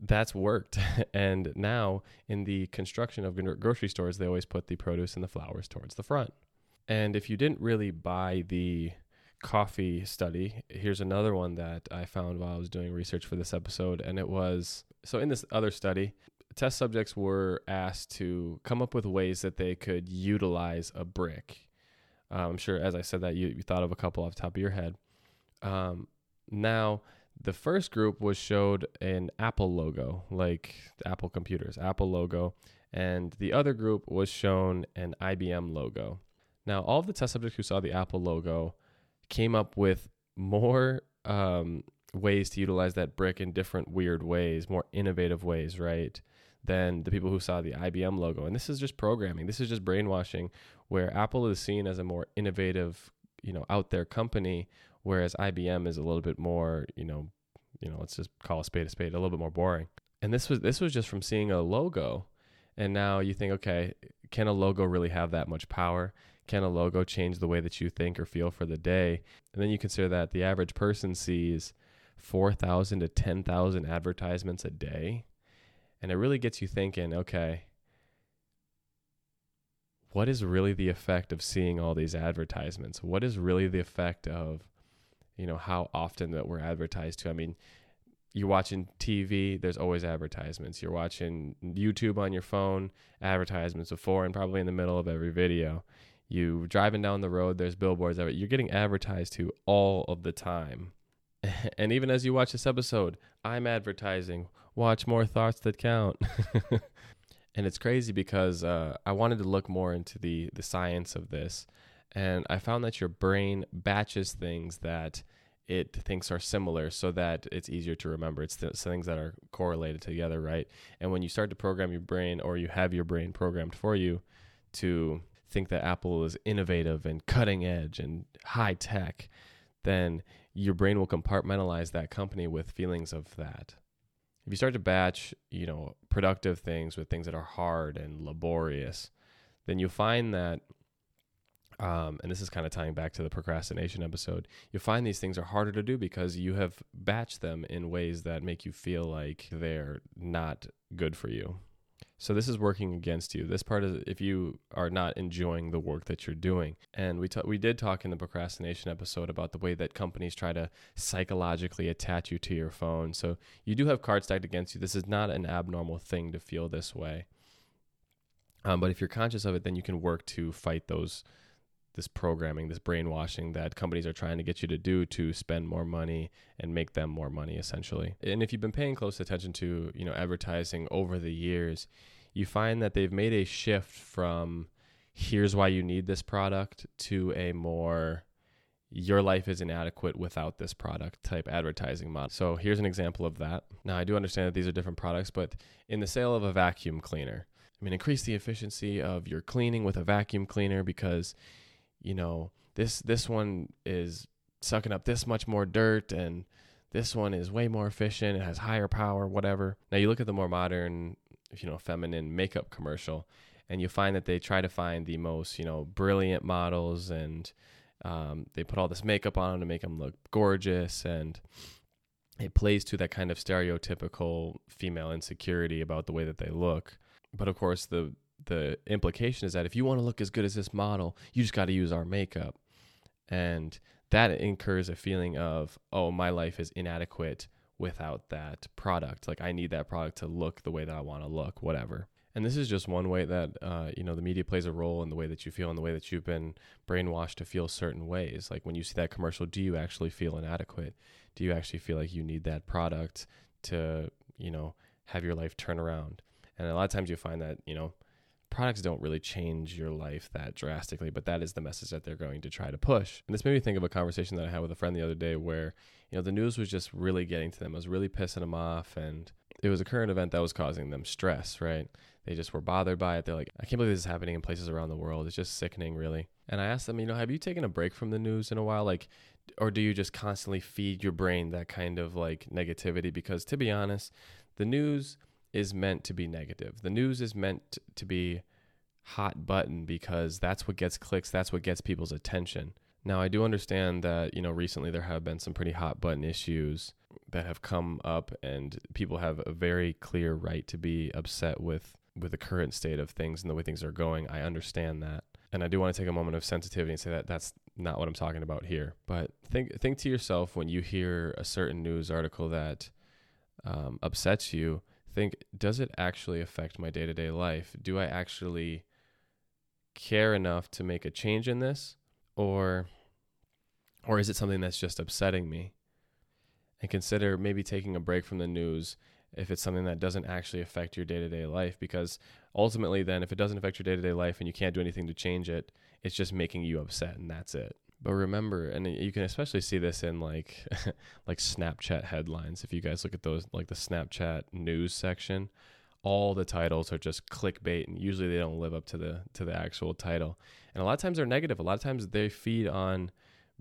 that's 0.00 0.34
worked. 0.34 0.78
And 1.14 1.52
now 1.56 2.02
in 2.28 2.44
the 2.44 2.66
construction 2.68 3.24
of 3.24 3.38
grocery 3.60 3.88
stores 3.88 4.18
they 4.18 4.26
always 4.26 4.44
put 4.44 4.68
the 4.68 4.76
produce 4.76 5.14
and 5.14 5.24
the 5.24 5.28
flowers 5.28 5.68
towards 5.68 5.94
the 5.94 6.02
front. 6.02 6.32
And 6.88 7.14
if 7.14 7.30
you 7.30 7.36
didn't 7.36 7.60
really 7.60 7.90
buy 7.90 8.44
the 8.48 8.92
coffee 9.42 10.04
study, 10.04 10.62
here's 10.68 11.00
another 11.00 11.34
one 11.34 11.54
that 11.56 11.88
I 11.90 12.04
found 12.04 12.38
while 12.38 12.54
I 12.54 12.58
was 12.58 12.68
doing 12.68 12.92
research 12.92 13.26
for 13.26 13.36
this 13.36 13.54
episode. 13.54 14.00
And 14.00 14.18
it 14.18 14.28
was 14.28 14.84
so 15.04 15.18
in 15.18 15.28
this 15.28 15.44
other 15.50 15.70
study, 15.70 16.12
test 16.54 16.78
subjects 16.78 17.16
were 17.16 17.62
asked 17.66 18.10
to 18.16 18.60
come 18.64 18.82
up 18.82 18.94
with 18.94 19.06
ways 19.06 19.42
that 19.42 19.56
they 19.56 19.74
could 19.74 20.08
utilize 20.08 20.92
a 20.94 21.04
brick. 21.04 21.68
Uh, 22.32 22.48
I'm 22.48 22.58
sure, 22.58 22.78
as 22.78 22.94
I 22.94 23.02
said 23.02 23.22
that, 23.22 23.34
you, 23.34 23.48
you 23.48 23.62
thought 23.62 23.82
of 23.82 23.92
a 23.92 23.96
couple 23.96 24.24
off 24.24 24.34
the 24.34 24.42
top 24.42 24.56
of 24.56 24.60
your 24.60 24.70
head. 24.70 24.96
Um, 25.62 26.06
now, 26.50 27.02
the 27.40 27.52
first 27.52 27.90
group 27.90 28.20
was 28.20 28.36
showed 28.36 28.86
an 29.00 29.30
Apple 29.38 29.74
logo, 29.74 30.24
like 30.30 30.74
Apple 31.06 31.28
computers, 31.28 31.78
Apple 31.78 32.10
logo, 32.10 32.54
and 32.92 33.34
the 33.38 33.52
other 33.52 33.72
group 33.72 34.04
was 34.06 34.28
shown 34.28 34.84
an 34.94 35.14
IBM 35.20 35.72
logo. 35.72 36.20
Now, 36.66 36.82
all 36.82 37.00
of 37.00 37.06
the 37.06 37.12
test 37.12 37.32
subjects 37.32 37.56
who 37.56 37.62
saw 37.62 37.80
the 37.80 37.92
Apple 37.92 38.20
logo 38.20 38.74
came 39.30 39.54
up 39.54 39.76
with 39.76 40.08
more 40.36 41.00
um, 41.24 41.84
ways 42.12 42.50
to 42.50 42.60
utilize 42.60 42.94
that 42.94 43.16
brick 43.16 43.40
in 43.40 43.52
different 43.52 43.88
weird 43.88 44.22
ways, 44.22 44.68
more 44.68 44.84
innovative 44.92 45.42
ways, 45.42 45.78
right? 45.80 46.20
Than 46.62 47.04
the 47.04 47.10
people 47.10 47.30
who 47.30 47.40
saw 47.40 47.62
the 47.62 47.72
IBM 47.72 48.18
logo. 48.18 48.44
And 48.44 48.54
this 48.54 48.68
is 48.68 48.78
just 48.78 48.98
programming. 48.98 49.46
This 49.46 49.60
is 49.60 49.68
just 49.68 49.84
brainwashing 49.84 50.50
where 50.88 51.16
Apple 51.16 51.46
is 51.46 51.58
seen 51.58 51.86
as 51.86 51.98
a 51.98 52.04
more 52.04 52.26
innovative, 52.36 53.10
you 53.42 53.52
know, 53.52 53.64
out 53.70 53.90
there 53.90 54.04
company, 54.04 54.68
whereas 55.02 55.34
IBM 55.38 55.86
is 55.86 55.96
a 55.96 56.02
little 56.02 56.20
bit 56.20 56.38
more, 56.38 56.86
you 56.96 57.04
know, 57.04 57.28
you 57.80 57.88
know, 57.88 57.96
let's 57.98 58.16
just 58.16 58.28
call 58.42 58.60
a 58.60 58.64
spade 58.64 58.86
a 58.86 58.90
spade, 58.90 59.14
a 59.14 59.16
little 59.16 59.30
bit 59.30 59.38
more 59.38 59.50
boring. 59.50 59.86
And 60.20 60.34
this 60.34 60.50
was 60.50 60.60
this 60.60 60.80
was 60.80 60.92
just 60.92 61.08
from 61.08 61.22
seeing 61.22 61.50
a 61.50 61.62
logo. 61.62 62.26
And 62.76 62.92
now 62.92 63.20
you 63.20 63.32
think, 63.32 63.52
okay, 63.54 63.94
can 64.30 64.46
a 64.46 64.52
logo 64.52 64.84
really 64.84 65.08
have 65.08 65.30
that 65.30 65.48
much 65.48 65.68
power? 65.68 66.12
Can 66.50 66.64
a 66.64 66.68
logo 66.68 67.04
change 67.04 67.38
the 67.38 67.46
way 67.46 67.60
that 67.60 67.80
you 67.80 67.88
think 67.88 68.18
or 68.18 68.24
feel 68.24 68.50
for 68.50 68.66
the 68.66 68.76
day? 68.76 69.22
And 69.54 69.62
then 69.62 69.70
you 69.70 69.78
consider 69.78 70.08
that 70.08 70.32
the 70.32 70.42
average 70.42 70.74
person 70.74 71.14
sees 71.14 71.72
4,000 72.16 72.98
to 72.98 73.06
10,000 73.06 73.86
advertisements 73.86 74.64
a 74.64 74.70
day. 74.70 75.26
And 76.02 76.10
it 76.10 76.16
really 76.16 76.38
gets 76.38 76.60
you 76.60 76.66
thinking, 76.66 77.14
okay, 77.14 77.66
what 80.10 80.28
is 80.28 80.44
really 80.44 80.72
the 80.72 80.88
effect 80.88 81.32
of 81.32 81.40
seeing 81.40 81.78
all 81.78 81.94
these 81.94 82.16
advertisements? 82.16 83.00
What 83.00 83.22
is 83.22 83.38
really 83.38 83.68
the 83.68 83.78
effect 83.78 84.26
of, 84.26 84.62
you 85.36 85.46
know, 85.46 85.56
how 85.56 85.88
often 85.94 86.32
that 86.32 86.48
we're 86.48 86.58
advertised 86.58 87.20
to? 87.20 87.30
I 87.30 87.32
mean, 87.32 87.54
you're 88.32 88.48
watching 88.48 88.88
TV, 88.98 89.60
there's 89.60 89.76
always 89.76 90.02
advertisements. 90.02 90.82
You're 90.82 90.90
watching 90.90 91.54
YouTube 91.62 92.18
on 92.18 92.32
your 92.32 92.42
phone, 92.42 92.90
advertisements 93.22 93.90
before 93.90 94.24
and 94.24 94.34
probably 94.34 94.58
in 94.58 94.66
the 94.66 94.72
middle 94.72 94.98
of 94.98 95.06
every 95.06 95.30
video. 95.30 95.84
You 96.30 96.68
driving 96.68 97.02
down 97.02 97.20
the 97.20 97.28
road, 97.28 97.58
there's 97.58 97.74
billboards. 97.74 98.18
You're 98.18 98.48
getting 98.48 98.70
advertised 98.70 99.32
to 99.34 99.52
all 99.66 100.04
of 100.08 100.22
the 100.22 100.32
time. 100.32 100.92
And 101.78 101.90
even 101.90 102.10
as 102.10 102.24
you 102.24 102.34
watch 102.34 102.52
this 102.52 102.66
episode, 102.66 103.16
I'm 103.44 103.66
advertising. 103.66 104.48
Watch 104.74 105.06
more 105.06 105.24
thoughts 105.24 105.58
that 105.60 105.78
count. 105.78 106.16
and 107.54 107.66
it's 107.66 107.78
crazy 107.78 108.12
because 108.12 108.62
uh, 108.62 108.98
I 109.06 109.12
wanted 109.12 109.38
to 109.38 109.44
look 109.44 109.68
more 109.68 109.92
into 109.94 110.18
the 110.18 110.50
the 110.52 110.62
science 110.62 111.16
of 111.16 111.30
this, 111.30 111.66
and 112.12 112.46
I 112.50 112.58
found 112.58 112.84
that 112.84 113.00
your 113.00 113.08
brain 113.08 113.64
batches 113.72 114.32
things 114.32 114.78
that 114.78 115.22
it 115.66 115.94
thinks 115.94 116.30
are 116.30 116.38
similar 116.38 116.90
so 116.90 117.10
that 117.12 117.46
it's 117.50 117.70
easier 117.70 117.94
to 117.96 118.08
remember. 118.08 118.42
It's 118.42 118.56
th- 118.56 118.74
things 118.74 119.06
that 119.06 119.18
are 119.18 119.34
correlated 119.50 120.02
together, 120.02 120.40
right? 120.40 120.68
And 121.00 121.10
when 121.10 121.22
you 121.22 121.28
start 121.28 121.48
to 121.50 121.56
program 121.56 121.90
your 121.90 122.02
brain, 122.02 122.40
or 122.40 122.56
you 122.56 122.68
have 122.68 122.92
your 122.92 123.04
brain 123.04 123.32
programmed 123.32 123.74
for 123.74 123.96
you 123.96 124.20
to 124.74 125.22
think 125.50 125.68
that 125.68 125.84
Apple 125.84 126.24
is 126.24 126.36
innovative 126.44 127.04
and 127.06 127.24
cutting 127.26 127.64
edge 127.64 127.98
and 127.98 128.24
high 128.44 128.74
tech, 128.74 129.28
then 129.84 130.22
your 130.52 130.74
brain 130.74 130.98
will 130.98 131.06
compartmentalize 131.06 131.92
that 131.92 132.10
company 132.10 132.46
with 132.46 132.70
feelings 132.70 133.12
of 133.12 133.36
that. 133.36 133.74
If 134.46 134.52
you 134.52 134.56
start 134.56 134.72
to 134.72 134.78
batch, 134.78 135.34
you 135.50 135.66
know, 135.66 135.96
productive 136.08 136.58
things 136.58 136.96
with 136.96 137.08
things 137.08 137.26
that 137.26 137.34
are 137.34 137.42
hard 137.42 137.96
and 137.96 138.24
laborious, 138.24 139.10
then 139.66 139.78
you 139.78 139.88
find 139.88 140.34
that 140.34 140.60
um, 141.80 142.20
and 142.22 142.30
this 142.30 142.42
is 142.42 142.50
kind 142.50 142.66
of 142.66 142.72
tying 142.72 142.92
back 142.92 143.14
to 143.14 143.22
the 143.22 143.30
procrastination 143.30 144.02
episode, 144.02 144.46
you 144.70 144.78
find 144.78 145.06
these 145.06 145.18
things 145.18 145.38
are 145.38 145.44
harder 145.44 145.72
to 145.72 145.82
do 145.82 145.96
because 145.96 146.36
you 146.36 146.54
have 146.54 146.82
batched 147.02 147.38
them 147.38 147.64
in 147.70 147.88
ways 147.88 148.22
that 148.24 148.42
make 148.42 148.66
you 148.66 148.72
feel 148.72 149.04
like 149.04 149.48
they're 149.50 150.02
not 150.14 150.66
good 150.94 151.16
for 151.16 151.28
you. 151.28 151.56
So 152.22 152.34
this 152.34 152.48
is 152.48 152.58
working 152.58 152.92
against 152.92 153.34
you. 153.34 153.46
This 153.46 153.62
part 153.62 153.82
is 153.82 154.04
if 154.06 154.20
you 154.20 154.58
are 154.74 154.90
not 154.90 155.16
enjoying 155.16 155.70
the 155.70 155.80
work 155.80 156.04
that 156.04 156.26
you're 156.26 156.36
doing. 156.36 156.76
And 156.92 157.18
we 157.18 157.28
we 157.46 157.56
did 157.56 157.78
talk 157.78 158.04
in 158.04 158.10
the 158.10 158.16
procrastination 158.18 158.90
episode 158.90 159.30
about 159.30 159.52
the 159.52 159.58
way 159.58 159.72
that 159.72 159.94
companies 159.94 160.34
try 160.34 160.52
to 160.52 160.68
psychologically 160.94 161.88
attach 161.88 162.30
you 162.30 162.38
to 162.38 162.54
your 162.54 162.70
phone. 162.70 163.14
So 163.14 163.38
you 163.64 163.74
do 163.74 163.86
have 163.86 164.02
cards 164.02 164.26
stacked 164.26 164.44
against 164.44 164.74
you. 164.74 164.82
This 164.82 164.94
is 164.94 165.06
not 165.06 165.30
an 165.30 165.46
abnormal 165.46 165.96
thing 165.96 166.30
to 166.32 166.38
feel 166.38 166.68
this 166.68 166.94
way. 166.94 167.24
Um, 168.66 168.80
but 168.80 168.90
if 168.90 169.00
you're 169.00 169.08
conscious 169.08 169.46
of 169.46 169.54
it, 169.54 169.64
then 169.64 169.74
you 169.74 169.82
can 169.82 170.02
work 170.02 170.26
to 170.26 170.52
fight 170.52 170.88
those 170.88 171.24
this 171.94 172.08
programming, 172.08 172.68
this 172.68 172.78
brainwashing 172.78 173.52
that 173.52 173.74
companies 173.74 174.06
are 174.06 174.12
trying 174.12 174.38
to 174.38 174.44
get 174.44 174.62
you 174.62 174.68
to 174.68 174.78
do 174.78 175.04
to 175.06 175.32
spend 175.32 175.68
more 175.68 175.84
money 175.84 176.30
and 176.58 176.74
make 176.74 176.92
them 176.92 177.10
more 177.10 177.30
money 177.30 177.56
essentially. 177.56 178.14
And 178.22 178.42
if 178.42 178.52
you've 178.52 178.60
been 178.60 178.72
paying 178.72 178.94
close 178.94 179.20
attention 179.20 179.52
to, 179.54 179.90
you 179.94 180.04
know, 180.04 180.12
advertising 180.12 180.86
over 180.90 181.18
the 181.18 181.32
years, 181.32 181.86
you 182.32 182.46
find 182.46 182.80
that 182.82 182.94
they've 182.94 183.12
made 183.12 183.32
a 183.32 183.44
shift 183.44 183.90
from 183.90 184.68
here's 185.12 185.56
why 185.56 185.68
you 185.68 185.82
need 185.82 186.06
this 186.06 186.22
product 186.22 186.86
to 186.96 187.32
a 187.34 187.52
more 187.52 188.24
your 188.92 189.22
life 189.22 189.46
is 189.46 189.60
inadequate 189.60 190.16
without 190.16 190.58
this 190.58 190.74
product 190.74 191.22
type 191.22 191.46
advertising 191.48 192.10
model. 192.10 192.30
So 192.30 192.56
here's 192.56 192.80
an 192.80 192.86
example 192.86 193.24
of 193.24 193.38
that. 193.38 193.64
Now 193.84 193.96
I 193.96 194.04
do 194.04 194.16
understand 194.16 194.48
that 194.48 194.54
these 194.54 194.66
are 194.66 194.72
different 194.72 194.98
products, 194.98 195.30
but 195.30 195.54
in 195.88 196.00
the 196.00 196.08
sale 196.08 196.34
of 196.34 196.42
a 196.42 196.52
vacuum 196.52 197.00
cleaner, 197.00 197.46
I 197.80 197.84
mean 197.84 197.92
increase 197.92 198.22
the 198.22 198.34
efficiency 198.34 199.00
of 199.00 199.28
your 199.28 199.40
cleaning 199.40 199.84
with 199.84 199.96
a 199.96 200.04
vacuum 200.04 200.44
cleaner 200.44 200.82
because 200.82 201.34
you 202.02 202.14
know, 202.14 202.50
this 202.74 203.00
this 203.00 203.28
one 203.28 203.72
is 203.84 204.26
sucking 204.60 204.92
up 204.92 205.04
this 205.04 205.26
much 205.26 205.46
more 205.48 205.66
dirt 205.66 206.12
and 206.12 206.44
this 206.92 207.14
one 207.14 207.32
is 207.34 207.50
way 207.50 207.68
more 207.68 207.86
efficient, 207.86 208.36
it 208.36 208.42
has 208.42 208.58
higher 208.58 208.88
power, 208.88 209.26
whatever. 209.26 209.76
Now 209.92 209.98
you 209.98 210.08
look 210.08 210.20
at 210.20 210.26
the 210.26 210.32
more 210.32 210.48
modern, 210.48 211.16
you 211.56 211.68
know, 211.68 211.78
feminine 211.78 212.34
makeup 212.34 212.70
commercial 212.70 213.26
and 213.68 213.80
you 213.80 213.88
find 213.88 214.16
that 214.16 214.24
they 214.24 214.38
try 214.38 214.60
to 214.60 214.68
find 214.68 215.06
the 215.06 215.16
most, 215.16 215.58
you 215.58 215.64
know, 215.64 215.84
brilliant 215.84 216.44
models 216.44 217.10
and 217.10 217.52
um, 218.04 218.46
they 218.54 218.64
put 218.64 218.78
all 218.78 218.88
this 218.88 219.04
makeup 219.04 219.38
on 219.38 219.52
them 219.52 219.60
to 219.60 219.66
make 219.66 219.82
them 219.82 219.98
look 219.98 220.14
gorgeous 220.30 221.04
and 221.04 221.40
it 222.40 222.54
plays 222.54 222.84
to 222.84 222.96
that 222.96 223.10
kind 223.10 223.30
of 223.30 223.38
stereotypical 223.38 224.56
female 224.68 225.12
insecurity 225.12 225.80
about 225.80 226.06
the 226.06 226.12
way 226.12 226.24
that 226.24 226.38
they 226.38 226.50
look. 226.50 226.98
But 227.36 227.46
of 227.46 227.56
course, 227.56 227.86
the 227.86 228.14
the 228.46 228.78
implication 228.86 229.46
is 229.46 229.52
that 229.52 229.66
if 229.66 229.76
you 229.76 229.84
want 229.84 229.98
to 229.98 230.04
look 230.04 230.20
as 230.20 230.30
good 230.30 230.44
as 230.44 230.54
this 230.54 230.72
model, 230.72 231.16
you 231.32 231.42
just 231.42 231.54
got 231.54 231.66
to 231.66 231.72
use 231.72 231.92
our 231.92 232.04
makeup. 232.04 232.56
And 233.28 233.78
that 234.10 234.30
incurs 234.32 234.88
a 234.88 234.96
feeling 234.96 235.38
of, 235.38 235.78
oh, 235.92 236.10
my 236.10 236.30
life 236.30 236.58
is 236.58 236.70
inadequate 236.74 237.46
without 237.78 238.28
that 238.28 238.66
product. 238.76 239.26
Like 239.26 239.40
I 239.40 239.52
need 239.52 239.70
that 239.70 239.88
product 239.88 240.18
to 240.18 240.26
look 240.26 240.62
the 240.62 240.70
way 240.70 240.84
that 240.84 240.94
I 240.94 241.00
want 241.00 241.22
to 241.22 241.28
look, 241.28 241.62
whatever. 241.62 242.08
And 242.34 242.44
this 242.44 242.56
is 242.56 242.68
just 242.68 242.86
one 242.86 243.08
way 243.08 243.24
that 243.24 243.50
uh, 243.60 243.90
you 243.96 244.04
know 244.04 244.14
the 244.14 244.22
media 244.22 244.44
plays 244.44 244.66
a 244.66 244.72
role 244.72 245.02
in 245.02 245.08
the 245.08 245.16
way 245.16 245.26
that 245.26 245.44
you 245.44 245.50
feel 245.50 245.68
and 245.68 245.76
the 245.76 245.82
way 245.82 245.92
that 245.92 246.12
you've 246.12 246.24
been 246.24 246.54
brainwashed 246.86 247.34
to 247.36 247.44
feel 247.44 247.66
certain 247.66 248.06
ways. 248.06 248.48
Like 248.50 248.64
when 248.64 248.76
you 248.76 248.84
see 248.84 248.94
that 248.94 249.10
commercial, 249.10 249.46
do 249.46 249.60
you 249.60 249.76
actually 249.76 250.10
feel 250.10 250.38
inadequate? 250.38 250.94
Do 251.34 251.42
you 251.42 251.52
actually 251.52 251.80
feel 251.80 251.96
like 251.96 252.14
you 252.14 252.22
need 252.22 252.44
that 252.44 252.66
product 252.66 253.26
to 253.62 254.10
you 254.38 254.50
know 254.50 254.74
have 255.06 255.24
your 255.24 255.34
life 255.34 255.56
turn 255.56 255.80
around? 255.80 256.22
And 256.56 256.68
a 256.68 256.74
lot 256.74 256.84
of 256.84 256.90
times 256.90 257.10
you 257.10 257.16
find 257.16 257.40
that 257.40 257.58
you 257.66 257.74
know 257.74 257.94
products 258.50 258.82
don't 258.82 259.00
really 259.00 259.20
change 259.20 259.78
your 259.78 259.90
life 259.90 260.28
that 260.32 260.54
drastically, 260.54 261.10
but 261.10 261.24
that 261.24 261.42
is 261.42 261.52
the 261.52 261.60
message 261.60 261.90
that 261.90 262.04
they're 262.04 262.16
going 262.16 262.40
to 262.42 262.50
try 262.50 262.70
to 262.70 262.78
push. 262.78 263.22
And 263.26 263.34
this 263.34 263.44
made 263.44 263.54
me 263.54 263.60
think 263.60 263.76
of 263.76 263.84
a 263.84 263.88
conversation 263.88 264.36
that 264.36 264.46
I 264.46 264.50
had 264.50 264.60
with 264.60 264.72
a 264.72 264.76
friend 264.76 264.94
the 264.94 265.02
other 265.02 265.14
day 265.14 265.36
where, 265.36 265.74
you 266.10 266.18
know, 266.18 266.22
the 266.22 266.32
news 266.32 266.58
was 266.58 266.68
just 266.68 266.92
really 266.92 267.24
getting 267.24 267.50
to 267.50 267.58
them, 267.58 267.72
it 267.72 267.76
was 267.76 267.88
really 267.88 268.08
pissing 268.08 268.40
them 268.40 268.54
off. 268.54 268.96
And 268.96 269.30
it 269.62 269.68
was 269.68 269.80
a 269.80 269.84
current 269.84 270.10
event 270.10 270.32
that 270.32 270.40
was 270.40 270.52
causing 270.52 270.90
them 270.90 271.04
stress, 271.04 271.60
right? 271.60 271.88
They 272.26 272.34
just 272.34 272.52
were 272.52 272.60
bothered 272.60 272.98
by 272.98 273.18
it. 273.18 273.24
They're 273.24 273.34
like, 273.34 273.50
I 273.58 273.64
can't 273.64 273.78
believe 273.78 273.92
this 273.92 274.00
is 274.00 274.04
happening 274.04 274.34
in 274.34 274.40
places 274.40 274.68
around 274.68 274.88
the 274.88 274.96
world. 274.96 275.26
It's 275.26 275.36
just 275.36 275.56
sickening, 275.56 275.94
really. 275.94 276.28
And 276.48 276.60
I 276.60 276.66
asked 276.66 276.86
them, 276.86 277.00
you 277.00 277.06
know, 277.06 277.14
have 277.14 277.30
you 277.30 277.38
taken 277.38 277.64
a 277.64 277.68
break 277.68 277.94
from 277.94 278.10
the 278.10 278.18
news 278.18 278.52
in 278.52 278.58
a 278.58 278.64
while? 278.64 278.84
Like, 278.84 279.08
or 279.58 279.70
do 279.70 279.80
you 279.80 279.94
just 279.94 280.12
constantly 280.12 280.60
feed 280.60 281.02
your 281.02 281.12
brain 281.12 281.50
that 281.50 281.68
kind 281.68 281.98
of 281.98 282.16
like 282.16 282.46
negativity? 282.52 283.12
Because 283.12 283.44
to 283.46 283.56
be 283.56 283.70
honest, 283.70 284.12
the 284.56 284.64
news 284.64 285.16
is 285.52 285.74
meant 285.74 286.04
to 286.04 286.14
be 286.14 286.26
negative. 286.26 286.82
The 286.82 286.90
news 286.90 287.20
is 287.20 287.34
meant 287.34 287.78
to 287.94 288.04
be 288.04 288.42
hot 289.02 289.46
button 289.46 289.84
because 289.84 290.38
that's 290.38 290.68
what 290.68 290.76
gets 290.76 290.98
clicks, 290.98 291.30
that's 291.30 291.52
what 291.52 291.62
gets 291.62 291.80
people's 291.80 292.12
attention. 292.12 292.72
Now, 293.04 293.20
I 293.20 293.28
do 293.28 293.44
understand 293.44 294.04
that, 294.04 294.34
you 294.34 294.42
know, 294.42 294.50
recently 294.50 294.90
there 294.90 295.02
have 295.02 295.24
been 295.24 295.38
some 295.38 295.54
pretty 295.54 295.72
hot 295.72 296.00
button 296.00 296.22
issues 296.22 296.92
that 297.30 297.46
have 297.46 297.62
come 297.62 298.00
up 298.04 298.32
and 298.42 298.78
people 298.94 299.18
have 299.18 299.40
a 299.46 299.52
very 299.52 299.94
clear 299.94 300.34
right 300.34 300.66
to 300.66 300.78
be 300.78 301.10
upset 301.14 301.60
with 301.60 301.96
with 302.18 302.32
the 302.32 302.36
current 302.36 302.74
state 302.74 302.98
of 302.98 303.10
things 303.10 303.42
and 303.42 303.48
the 303.48 303.54
way 303.54 303.62
things 303.62 303.84
are 303.84 303.92
going. 303.92 304.28
I 304.28 304.42
understand 304.42 305.02
that. 305.02 305.24
And 305.52 305.64
I 305.64 305.68
do 305.68 305.80
want 305.80 305.94
to 305.94 306.00
take 306.00 306.08
a 306.08 306.12
moment 306.12 306.36
of 306.36 306.44
sensitivity 306.44 306.92
and 306.92 307.00
say 307.00 307.10
that 307.10 307.26
that's 307.26 307.52
not 307.76 307.98
what 307.98 308.08
I'm 308.08 308.14
talking 308.14 308.42
about 308.42 308.66
here. 308.66 308.94
But 309.06 309.30
think 309.48 309.80
think 309.80 309.98
to 309.98 310.08
yourself 310.08 310.54
when 310.54 310.68
you 310.68 310.80
hear 310.80 311.34
a 311.38 311.44
certain 311.44 311.82
news 311.82 312.10
article 312.10 312.48
that 312.50 312.90
um, 313.64 313.98
upsets 314.02 314.52
you, 314.52 314.82
think, 315.14 315.36
does 315.56 315.80
it 315.80 315.90
actually 315.98 316.40
affect 316.40 316.78
my 316.78 316.90
day 316.90 317.06
to 317.06 317.14
day 317.14 317.30
life? 317.30 317.76
Do 317.80 317.98
I 317.98 318.04
actually 318.04 318.84
care 319.94 320.34
enough 320.34 320.70
to 320.72 320.84
make 320.84 321.04
a 321.04 321.10
change 321.10 321.48
in 321.48 321.58
this? 321.58 321.96
or 322.40 322.86
or 324.06 324.18
is 324.18 324.30
it 324.30 324.36
something 324.36 324.60
that's 324.60 324.78
just 324.78 324.98
upsetting 324.98 325.48
me? 325.48 325.72
And 326.80 326.90
consider 326.90 327.36
maybe 327.36 327.62
taking 327.62 327.94
a 327.94 328.00
break 328.00 328.24
from 328.24 328.38
the 328.38 328.46
news 328.46 328.96
if 329.36 329.50
it's 329.50 329.60
something 329.60 329.84
that 329.84 330.00
doesn't 330.00 330.24
actually 330.24 330.62
affect 330.62 330.96
your 330.96 331.04
day-to-day 331.04 331.44
life 331.44 331.78
because 331.78 332.18
ultimately 332.54 333.02
then 333.02 333.22
if 333.22 333.30
it 333.30 333.36
doesn't 333.36 333.58
affect 333.58 333.78
your 333.78 333.84
day-to-day 333.84 334.14
life 334.14 334.38
and 334.40 334.46
you 334.46 334.52
can't 334.54 334.74
do 334.74 334.80
anything 334.80 335.06
to 335.06 335.14
change 335.14 335.50
it, 335.50 335.70
it's 336.02 336.14
just 336.14 336.32
making 336.32 336.62
you 336.62 336.80
upset 336.80 337.18
and 337.18 337.30
that's 337.30 337.54
it. 337.54 337.76
But 338.02 338.14
remember, 338.14 338.68
and 338.68 338.86
you 338.86 339.12
can 339.12 339.22
especially 339.22 339.60
see 339.60 339.78
this 339.78 340.02
in 340.02 340.20
like 340.20 340.66
like 341.26 341.38
Snapchat 341.38 342.04
headlines. 342.04 342.64
If 342.64 342.72
you 342.72 342.80
guys 342.80 343.04
look 343.04 343.14
at 343.14 343.22
those 343.22 343.46
like 343.52 343.66
the 343.66 343.74
Snapchat 343.74 344.44
news 344.52 344.94
section, 344.94 345.50
all 346.02 346.34
the 346.34 346.44
titles 346.44 346.92
are 346.92 346.98
just 346.98 347.28
clickbait 347.28 347.86
and 347.86 347.98
usually 347.98 348.28
they 348.28 348.38
don't 348.38 348.58
live 348.58 348.72
up 348.72 348.86
to 348.86 348.98
the 348.98 349.22
to 349.34 349.44
the 349.44 349.54
actual 349.54 349.92
title. 349.92 350.38
And 350.74 350.82
a 350.82 350.84
lot 350.84 350.94
of 350.94 351.00
times 351.00 351.18
they're 351.18 351.26
negative. 351.26 351.58
A 351.58 351.62
lot 351.62 351.74
of 351.74 351.80
times 351.80 352.08
they 352.08 352.28
feed 352.28 352.66
on 352.66 353.10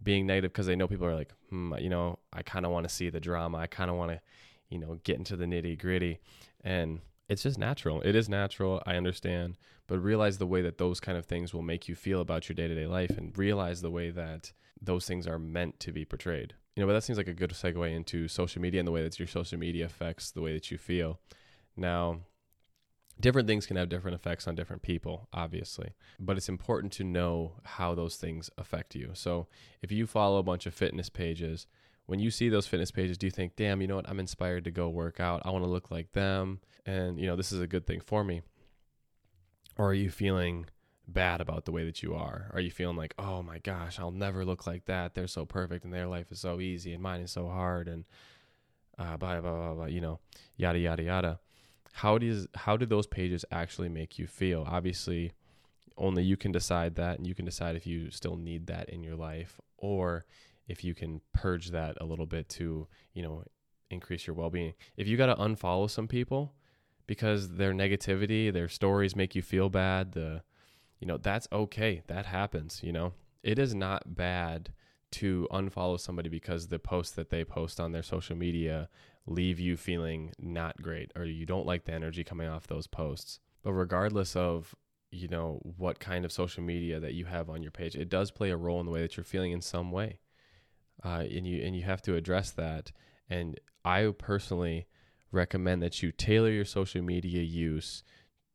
being 0.02 0.26
negative 0.26 0.54
because 0.54 0.68
they 0.68 0.76
know 0.76 0.88
people 0.88 1.06
are 1.06 1.16
like, 1.16 1.34
hmm, 1.50 1.74
you 1.80 1.90
know, 1.90 2.20
I 2.32 2.42
kind 2.44 2.66
of 2.66 2.72
want 2.72 2.88
to 2.88 2.94
see 2.94 3.10
the 3.10 3.20
drama. 3.20 3.58
I 3.58 3.68
kind 3.68 3.90
of 3.90 3.98
want 3.98 4.12
to, 4.12 4.22
you 4.70 4.80
know, 4.80 5.00
get 5.04 5.18
into 5.18 5.36
the 5.36 5.46
nitty 5.46 5.80
gritty. 5.80 6.20
And 6.64 7.02
it's 7.28 7.44
just 7.44 7.58
natural. 7.58 8.02
It 8.02 8.16
is 8.16 8.30
natural. 8.30 8.82
I 8.86 8.96
understand. 8.96 9.58
But 9.90 10.04
realize 10.04 10.38
the 10.38 10.46
way 10.46 10.62
that 10.62 10.78
those 10.78 11.00
kind 11.00 11.18
of 11.18 11.26
things 11.26 11.52
will 11.52 11.64
make 11.64 11.88
you 11.88 11.96
feel 11.96 12.22
about 12.22 12.48
your 12.48 12.54
day 12.54 12.68
to 12.68 12.76
day 12.76 12.86
life 12.86 13.18
and 13.18 13.36
realize 13.36 13.82
the 13.82 13.90
way 13.90 14.12
that 14.12 14.54
those 14.80 15.08
things 15.08 15.26
are 15.26 15.40
meant 15.40 15.80
to 15.80 15.92
be 15.92 16.06
portrayed. 16.06 16.54
You 16.76 16.84
know, 16.84 16.88
but 16.88 16.94
that 16.94 17.04
seems 17.04 17.18
like 17.18 17.28
a 17.28 17.34
good 17.34 17.50
segue 17.50 17.94
into 17.94 18.28
social 18.28 18.62
media 18.62 18.80
and 18.80 18.88
the 18.88 18.92
way 18.92 19.02
that 19.02 19.18
your 19.18 19.28
social 19.28 19.58
media 19.58 19.86
affects 19.86 20.30
the 20.30 20.42
way 20.42 20.54
that 20.54 20.70
you 20.70 20.78
feel. 20.78 21.20
Now, 21.76 22.20
different 23.20 23.48
things 23.48 23.66
can 23.66 23.78
have 23.78 23.90
different 23.90 24.14
effects 24.14 24.48
on 24.48 24.54
different 24.54 24.84
people, 24.84 25.28
obviously, 25.34 25.94
but 26.20 26.38
it's 26.38 26.50
important 26.50 26.94
to 26.94 27.04
know 27.04 27.54
how 27.64 27.96
those 27.96 28.16
things 28.16 28.52
affect 28.60 28.94
you. 28.94 29.10
So, 29.14 29.48
if 29.82 29.92
you 29.92 30.06
follow 30.06 30.38
a 30.38 30.44
bunch 30.44 30.68
of 30.68 30.74
fitness 30.76 31.10
pages, 31.10 31.66
when 32.06 32.20
you 32.20 32.30
see 32.30 32.48
those 32.48 32.68
fitness 32.68 32.92
pages, 32.92 33.18
do 33.18 33.26
you 33.26 33.32
think, 33.32 33.56
damn, 33.56 33.82
you 33.82 33.88
know 33.88 33.96
what? 33.96 34.08
I'm 34.10 34.20
inspired 34.20 34.66
to 34.66 34.72
go 34.72 34.88
work 34.88 35.20
out. 35.20 35.42
I 35.46 35.50
want 35.50 35.64
to 35.64 35.70
look 35.70 35.90
like 35.90 36.12
them. 36.12 36.60
And, 36.86 37.20
you 37.20 37.26
know, 37.26 37.36
this 37.36 37.52
is 37.52 37.60
a 37.60 37.68
good 37.68 37.86
thing 37.86 38.00
for 38.00 38.24
me. 38.24 38.42
Or 39.80 39.88
are 39.88 39.96
you 39.96 40.12
feeling 40.12 40.68
bad 41.08 41.42
about 41.42 41.66
the 41.66 41.72
way 41.72 41.86
that 41.86 42.04
you 42.04 42.14
are? 42.14 42.52
Are 42.54 42.60
you 42.60 42.70
feeling 42.70 42.98
like, 42.98 43.16
oh 43.18 43.42
my 43.42 43.58
gosh, 43.58 44.00
I'll 44.00 44.12
never 44.12 44.46
look 44.46 44.68
like 44.68 44.86
that. 44.86 45.16
They're 45.16 45.26
so 45.26 45.46
perfect 45.46 45.86
and 45.86 45.92
their 45.92 46.06
life 46.06 46.32
is 46.32 46.40
so 46.40 46.60
easy 46.60 46.94
and 46.94 47.02
mine 47.02 47.22
is 47.22 47.32
so 47.32 47.48
hard 47.48 47.88
and 47.88 48.06
uh, 49.00 49.18
blah, 49.18 49.42
blah, 49.42 49.52
blah, 49.52 49.74
blah, 49.74 49.86
you 49.86 50.02
know, 50.02 50.20
yada, 50.58 50.78
yada, 50.78 51.02
yada 51.02 51.40
how 51.94 52.18
does 52.18 52.48
how 52.56 52.78
do 52.78 52.86
those 52.86 53.08
pages 53.08 53.44
actually 53.52 53.90
make 53.90 54.18
you 54.18 54.28
feel? 54.28 54.66
Obviously, 54.68 55.34
only 55.98 56.24
you 56.24 56.38
can 56.38 56.52
decide 56.52 56.96
that, 56.96 57.18
and 57.18 57.28
you 57.28 57.36
can 57.36 57.46
decide 57.46 57.76
if 57.76 57.86
you 57.86 58.10
still 58.12 58.36
need 58.36 58.68
that 58.68 58.90
in 58.90 59.04
your 59.04 59.16
life, 59.16 59.60
or 59.78 60.26
if 60.68 60.84
you 60.84 60.94
can 60.94 61.22
purge 61.34 61.72
that 61.72 61.98
a 62.00 62.06
little 62.06 62.26
bit 62.26 62.48
to 62.50 62.88
you 63.14 63.24
know 63.24 63.44
increase 63.90 64.28
your 64.28 64.36
well-being. 64.36 64.74
If 64.98 65.08
you 65.08 65.18
got 65.18 65.28
to 65.28 65.36
unfollow 65.36 65.90
some 65.90 66.08
people 66.08 66.54
because 67.10 67.56
their 67.56 67.74
negativity, 67.74 68.54
their 68.54 68.70
stories 68.70 69.16
make 69.16 69.34
you 69.34 69.42
feel 69.42 69.68
bad, 69.68 70.12
the 70.12 70.44
you 71.00 71.08
know 71.08 71.18
that's 71.18 71.48
okay. 71.52 72.04
That 72.06 72.28
happens. 72.28 72.82
You 72.84 72.92
know, 72.94 73.14
it 73.42 73.58
is 73.58 73.74
not 73.74 74.16
bad 74.16 74.72
to 75.14 75.48
unfollow 75.52 76.00
somebody 76.00 76.30
because 76.30 76.68
the 76.68 76.78
posts 76.78 77.16
that 77.16 77.32
they 77.32 77.44
post 77.44 77.80
on 77.80 77.94
their 77.94 78.04
social 78.04 78.36
media 78.36 78.90
leave 79.26 79.60
you 79.60 79.76
feeling 79.76 80.34
not 80.38 80.80
great 80.84 81.12
or 81.16 81.26
you 81.26 81.48
don't 81.48 81.66
like 81.66 81.86
the 81.86 81.94
energy 81.94 82.24
coming 82.24 82.48
off 82.48 82.68
those 82.68 82.86
posts. 82.86 83.40
But 83.64 83.74
regardless 83.74 84.36
of 84.36 84.76
you 85.10 85.28
know 85.28 85.60
what 85.64 86.00
kind 86.00 86.26
of 86.26 86.32
social 86.32 86.62
media 86.62 87.00
that 87.00 87.16
you 87.16 87.26
have 87.26 87.50
on 87.50 87.64
your 87.64 87.72
page, 87.72 87.96
it 87.96 88.10
does 88.10 88.30
play 88.30 88.52
a 88.52 88.58
role 88.58 88.80
in 88.82 88.86
the 88.86 88.92
way 88.92 89.02
that 89.02 89.18
you're 89.18 89.24
feeling 89.24 89.52
in 89.52 89.62
some 89.62 89.92
way, 89.92 90.20
uh, 91.04 91.24
and 91.28 91.48
you 91.48 91.60
and 91.66 91.76
you 91.76 91.82
have 91.82 92.04
to 92.04 92.16
address 92.16 92.52
that. 92.52 92.92
And 93.28 93.60
I 93.84 94.14
personally 94.16 94.86
recommend 95.32 95.82
that 95.84 96.02
you 96.02 96.12
tailor 96.12 96.50
your 96.50 96.66
social 96.66 97.02
media 97.02 97.42
use 97.42 98.04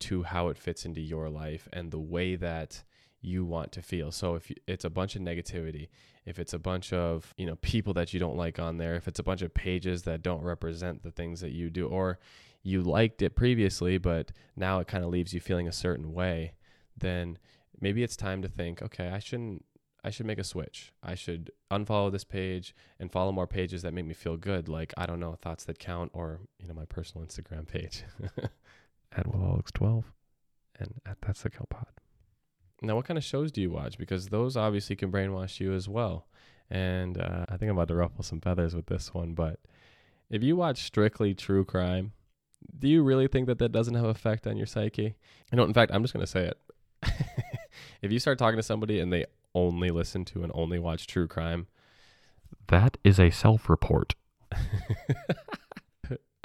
to 0.00 0.24
how 0.24 0.48
it 0.48 0.58
fits 0.58 0.84
into 0.84 1.00
your 1.00 1.30
life 1.30 1.68
and 1.72 1.90
the 1.90 1.98
way 1.98 2.36
that 2.36 2.82
you 3.20 3.44
want 3.44 3.72
to 3.72 3.82
feel. 3.82 4.12
So 4.12 4.34
if 4.34 4.52
it's 4.66 4.84
a 4.84 4.90
bunch 4.90 5.16
of 5.16 5.22
negativity, 5.22 5.88
if 6.26 6.38
it's 6.38 6.52
a 6.52 6.58
bunch 6.58 6.92
of, 6.92 7.32
you 7.36 7.46
know, 7.46 7.56
people 7.56 7.94
that 7.94 8.12
you 8.12 8.20
don't 8.20 8.36
like 8.36 8.58
on 8.58 8.76
there, 8.76 8.96
if 8.96 9.08
it's 9.08 9.18
a 9.18 9.24
bunch 9.24 9.42
of 9.42 9.54
pages 9.54 10.02
that 10.02 10.22
don't 10.22 10.42
represent 10.42 11.02
the 11.02 11.10
things 11.10 11.40
that 11.40 11.52
you 11.52 11.70
do 11.70 11.86
or 11.86 12.18
you 12.62 12.82
liked 12.82 13.20
it 13.20 13.36
previously 13.36 13.98
but 13.98 14.32
now 14.56 14.78
it 14.78 14.88
kind 14.88 15.04
of 15.04 15.10
leaves 15.10 15.34
you 15.34 15.40
feeling 15.40 15.68
a 15.68 15.72
certain 15.72 16.12
way, 16.12 16.52
then 16.96 17.38
maybe 17.80 18.02
it's 18.02 18.16
time 18.16 18.42
to 18.42 18.48
think, 18.48 18.82
okay, 18.82 19.08
I 19.08 19.18
shouldn't 19.18 19.64
I 20.04 20.10
should 20.10 20.26
make 20.26 20.38
a 20.38 20.44
switch. 20.44 20.92
I 21.02 21.14
should 21.14 21.50
unfollow 21.70 22.12
this 22.12 22.24
page 22.24 22.74
and 23.00 23.10
follow 23.10 23.32
more 23.32 23.46
pages 23.46 23.82
that 23.82 23.94
make 23.94 24.04
me 24.04 24.12
feel 24.14 24.36
good, 24.36 24.68
like 24.68 24.92
I 24.98 25.06
don't 25.06 25.18
know, 25.18 25.34
thoughts 25.40 25.64
that 25.64 25.78
count, 25.78 26.10
or 26.12 26.40
you 26.58 26.68
know, 26.68 26.74
my 26.74 26.84
personal 26.84 27.26
Instagram 27.26 27.66
page 27.66 28.04
at 29.16 29.26
WillAlex12 29.26 30.04
and 30.78 31.00
at 31.06 31.20
Thoughts 31.20 31.42
That 31.42 31.54
Count 31.54 31.70
Pod. 31.70 31.86
Now, 32.82 32.96
what 32.96 33.06
kind 33.06 33.16
of 33.16 33.24
shows 33.24 33.50
do 33.50 33.62
you 33.62 33.70
watch? 33.70 33.96
Because 33.96 34.28
those 34.28 34.56
obviously 34.56 34.94
can 34.94 35.10
brainwash 35.10 35.58
you 35.58 35.72
as 35.72 35.88
well. 35.88 36.26
And 36.70 37.18
uh, 37.18 37.46
I 37.48 37.56
think 37.56 37.70
I'm 37.70 37.78
about 37.78 37.88
to 37.88 37.94
ruffle 37.94 38.22
some 38.22 38.40
feathers 38.40 38.74
with 38.74 38.86
this 38.86 39.14
one, 39.14 39.32
but 39.32 39.60
if 40.28 40.42
you 40.42 40.56
watch 40.56 40.82
strictly 40.82 41.34
true 41.34 41.64
crime, 41.64 42.12
do 42.78 42.88
you 42.88 43.02
really 43.02 43.28
think 43.28 43.46
that 43.46 43.58
that 43.58 43.72
doesn't 43.72 43.94
have 43.94 44.04
effect 44.04 44.46
on 44.46 44.56
your 44.56 44.66
psyche? 44.66 45.14
You 45.50 45.56
know, 45.56 45.64
in 45.64 45.74
fact, 45.74 45.92
I'm 45.92 46.02
just 46.02 46.12
going 46.12 46.24
to 46.24 46.30
say 46.30 46.46
it. 46.46 46.58
if 48.02 48.10
you 48.10 48.18
start 48.18 48.38
talking 48.38 48.56
to 48.56 48.62
somebody 48.62 49.00
and 49.00 49.12
they 49.12 49.26
only 49.54 49.90
listen 49.90 50.24
to 50.26 50.42
and 50.42 50.52
only 50.54 50.78
watch 50.78 51.06
true 51.06 51.28
crime, 51.28 51.66
that 52.68 52.96
is 53.04 53.18
a 53.20 53.30
self-report. 53.30 54.14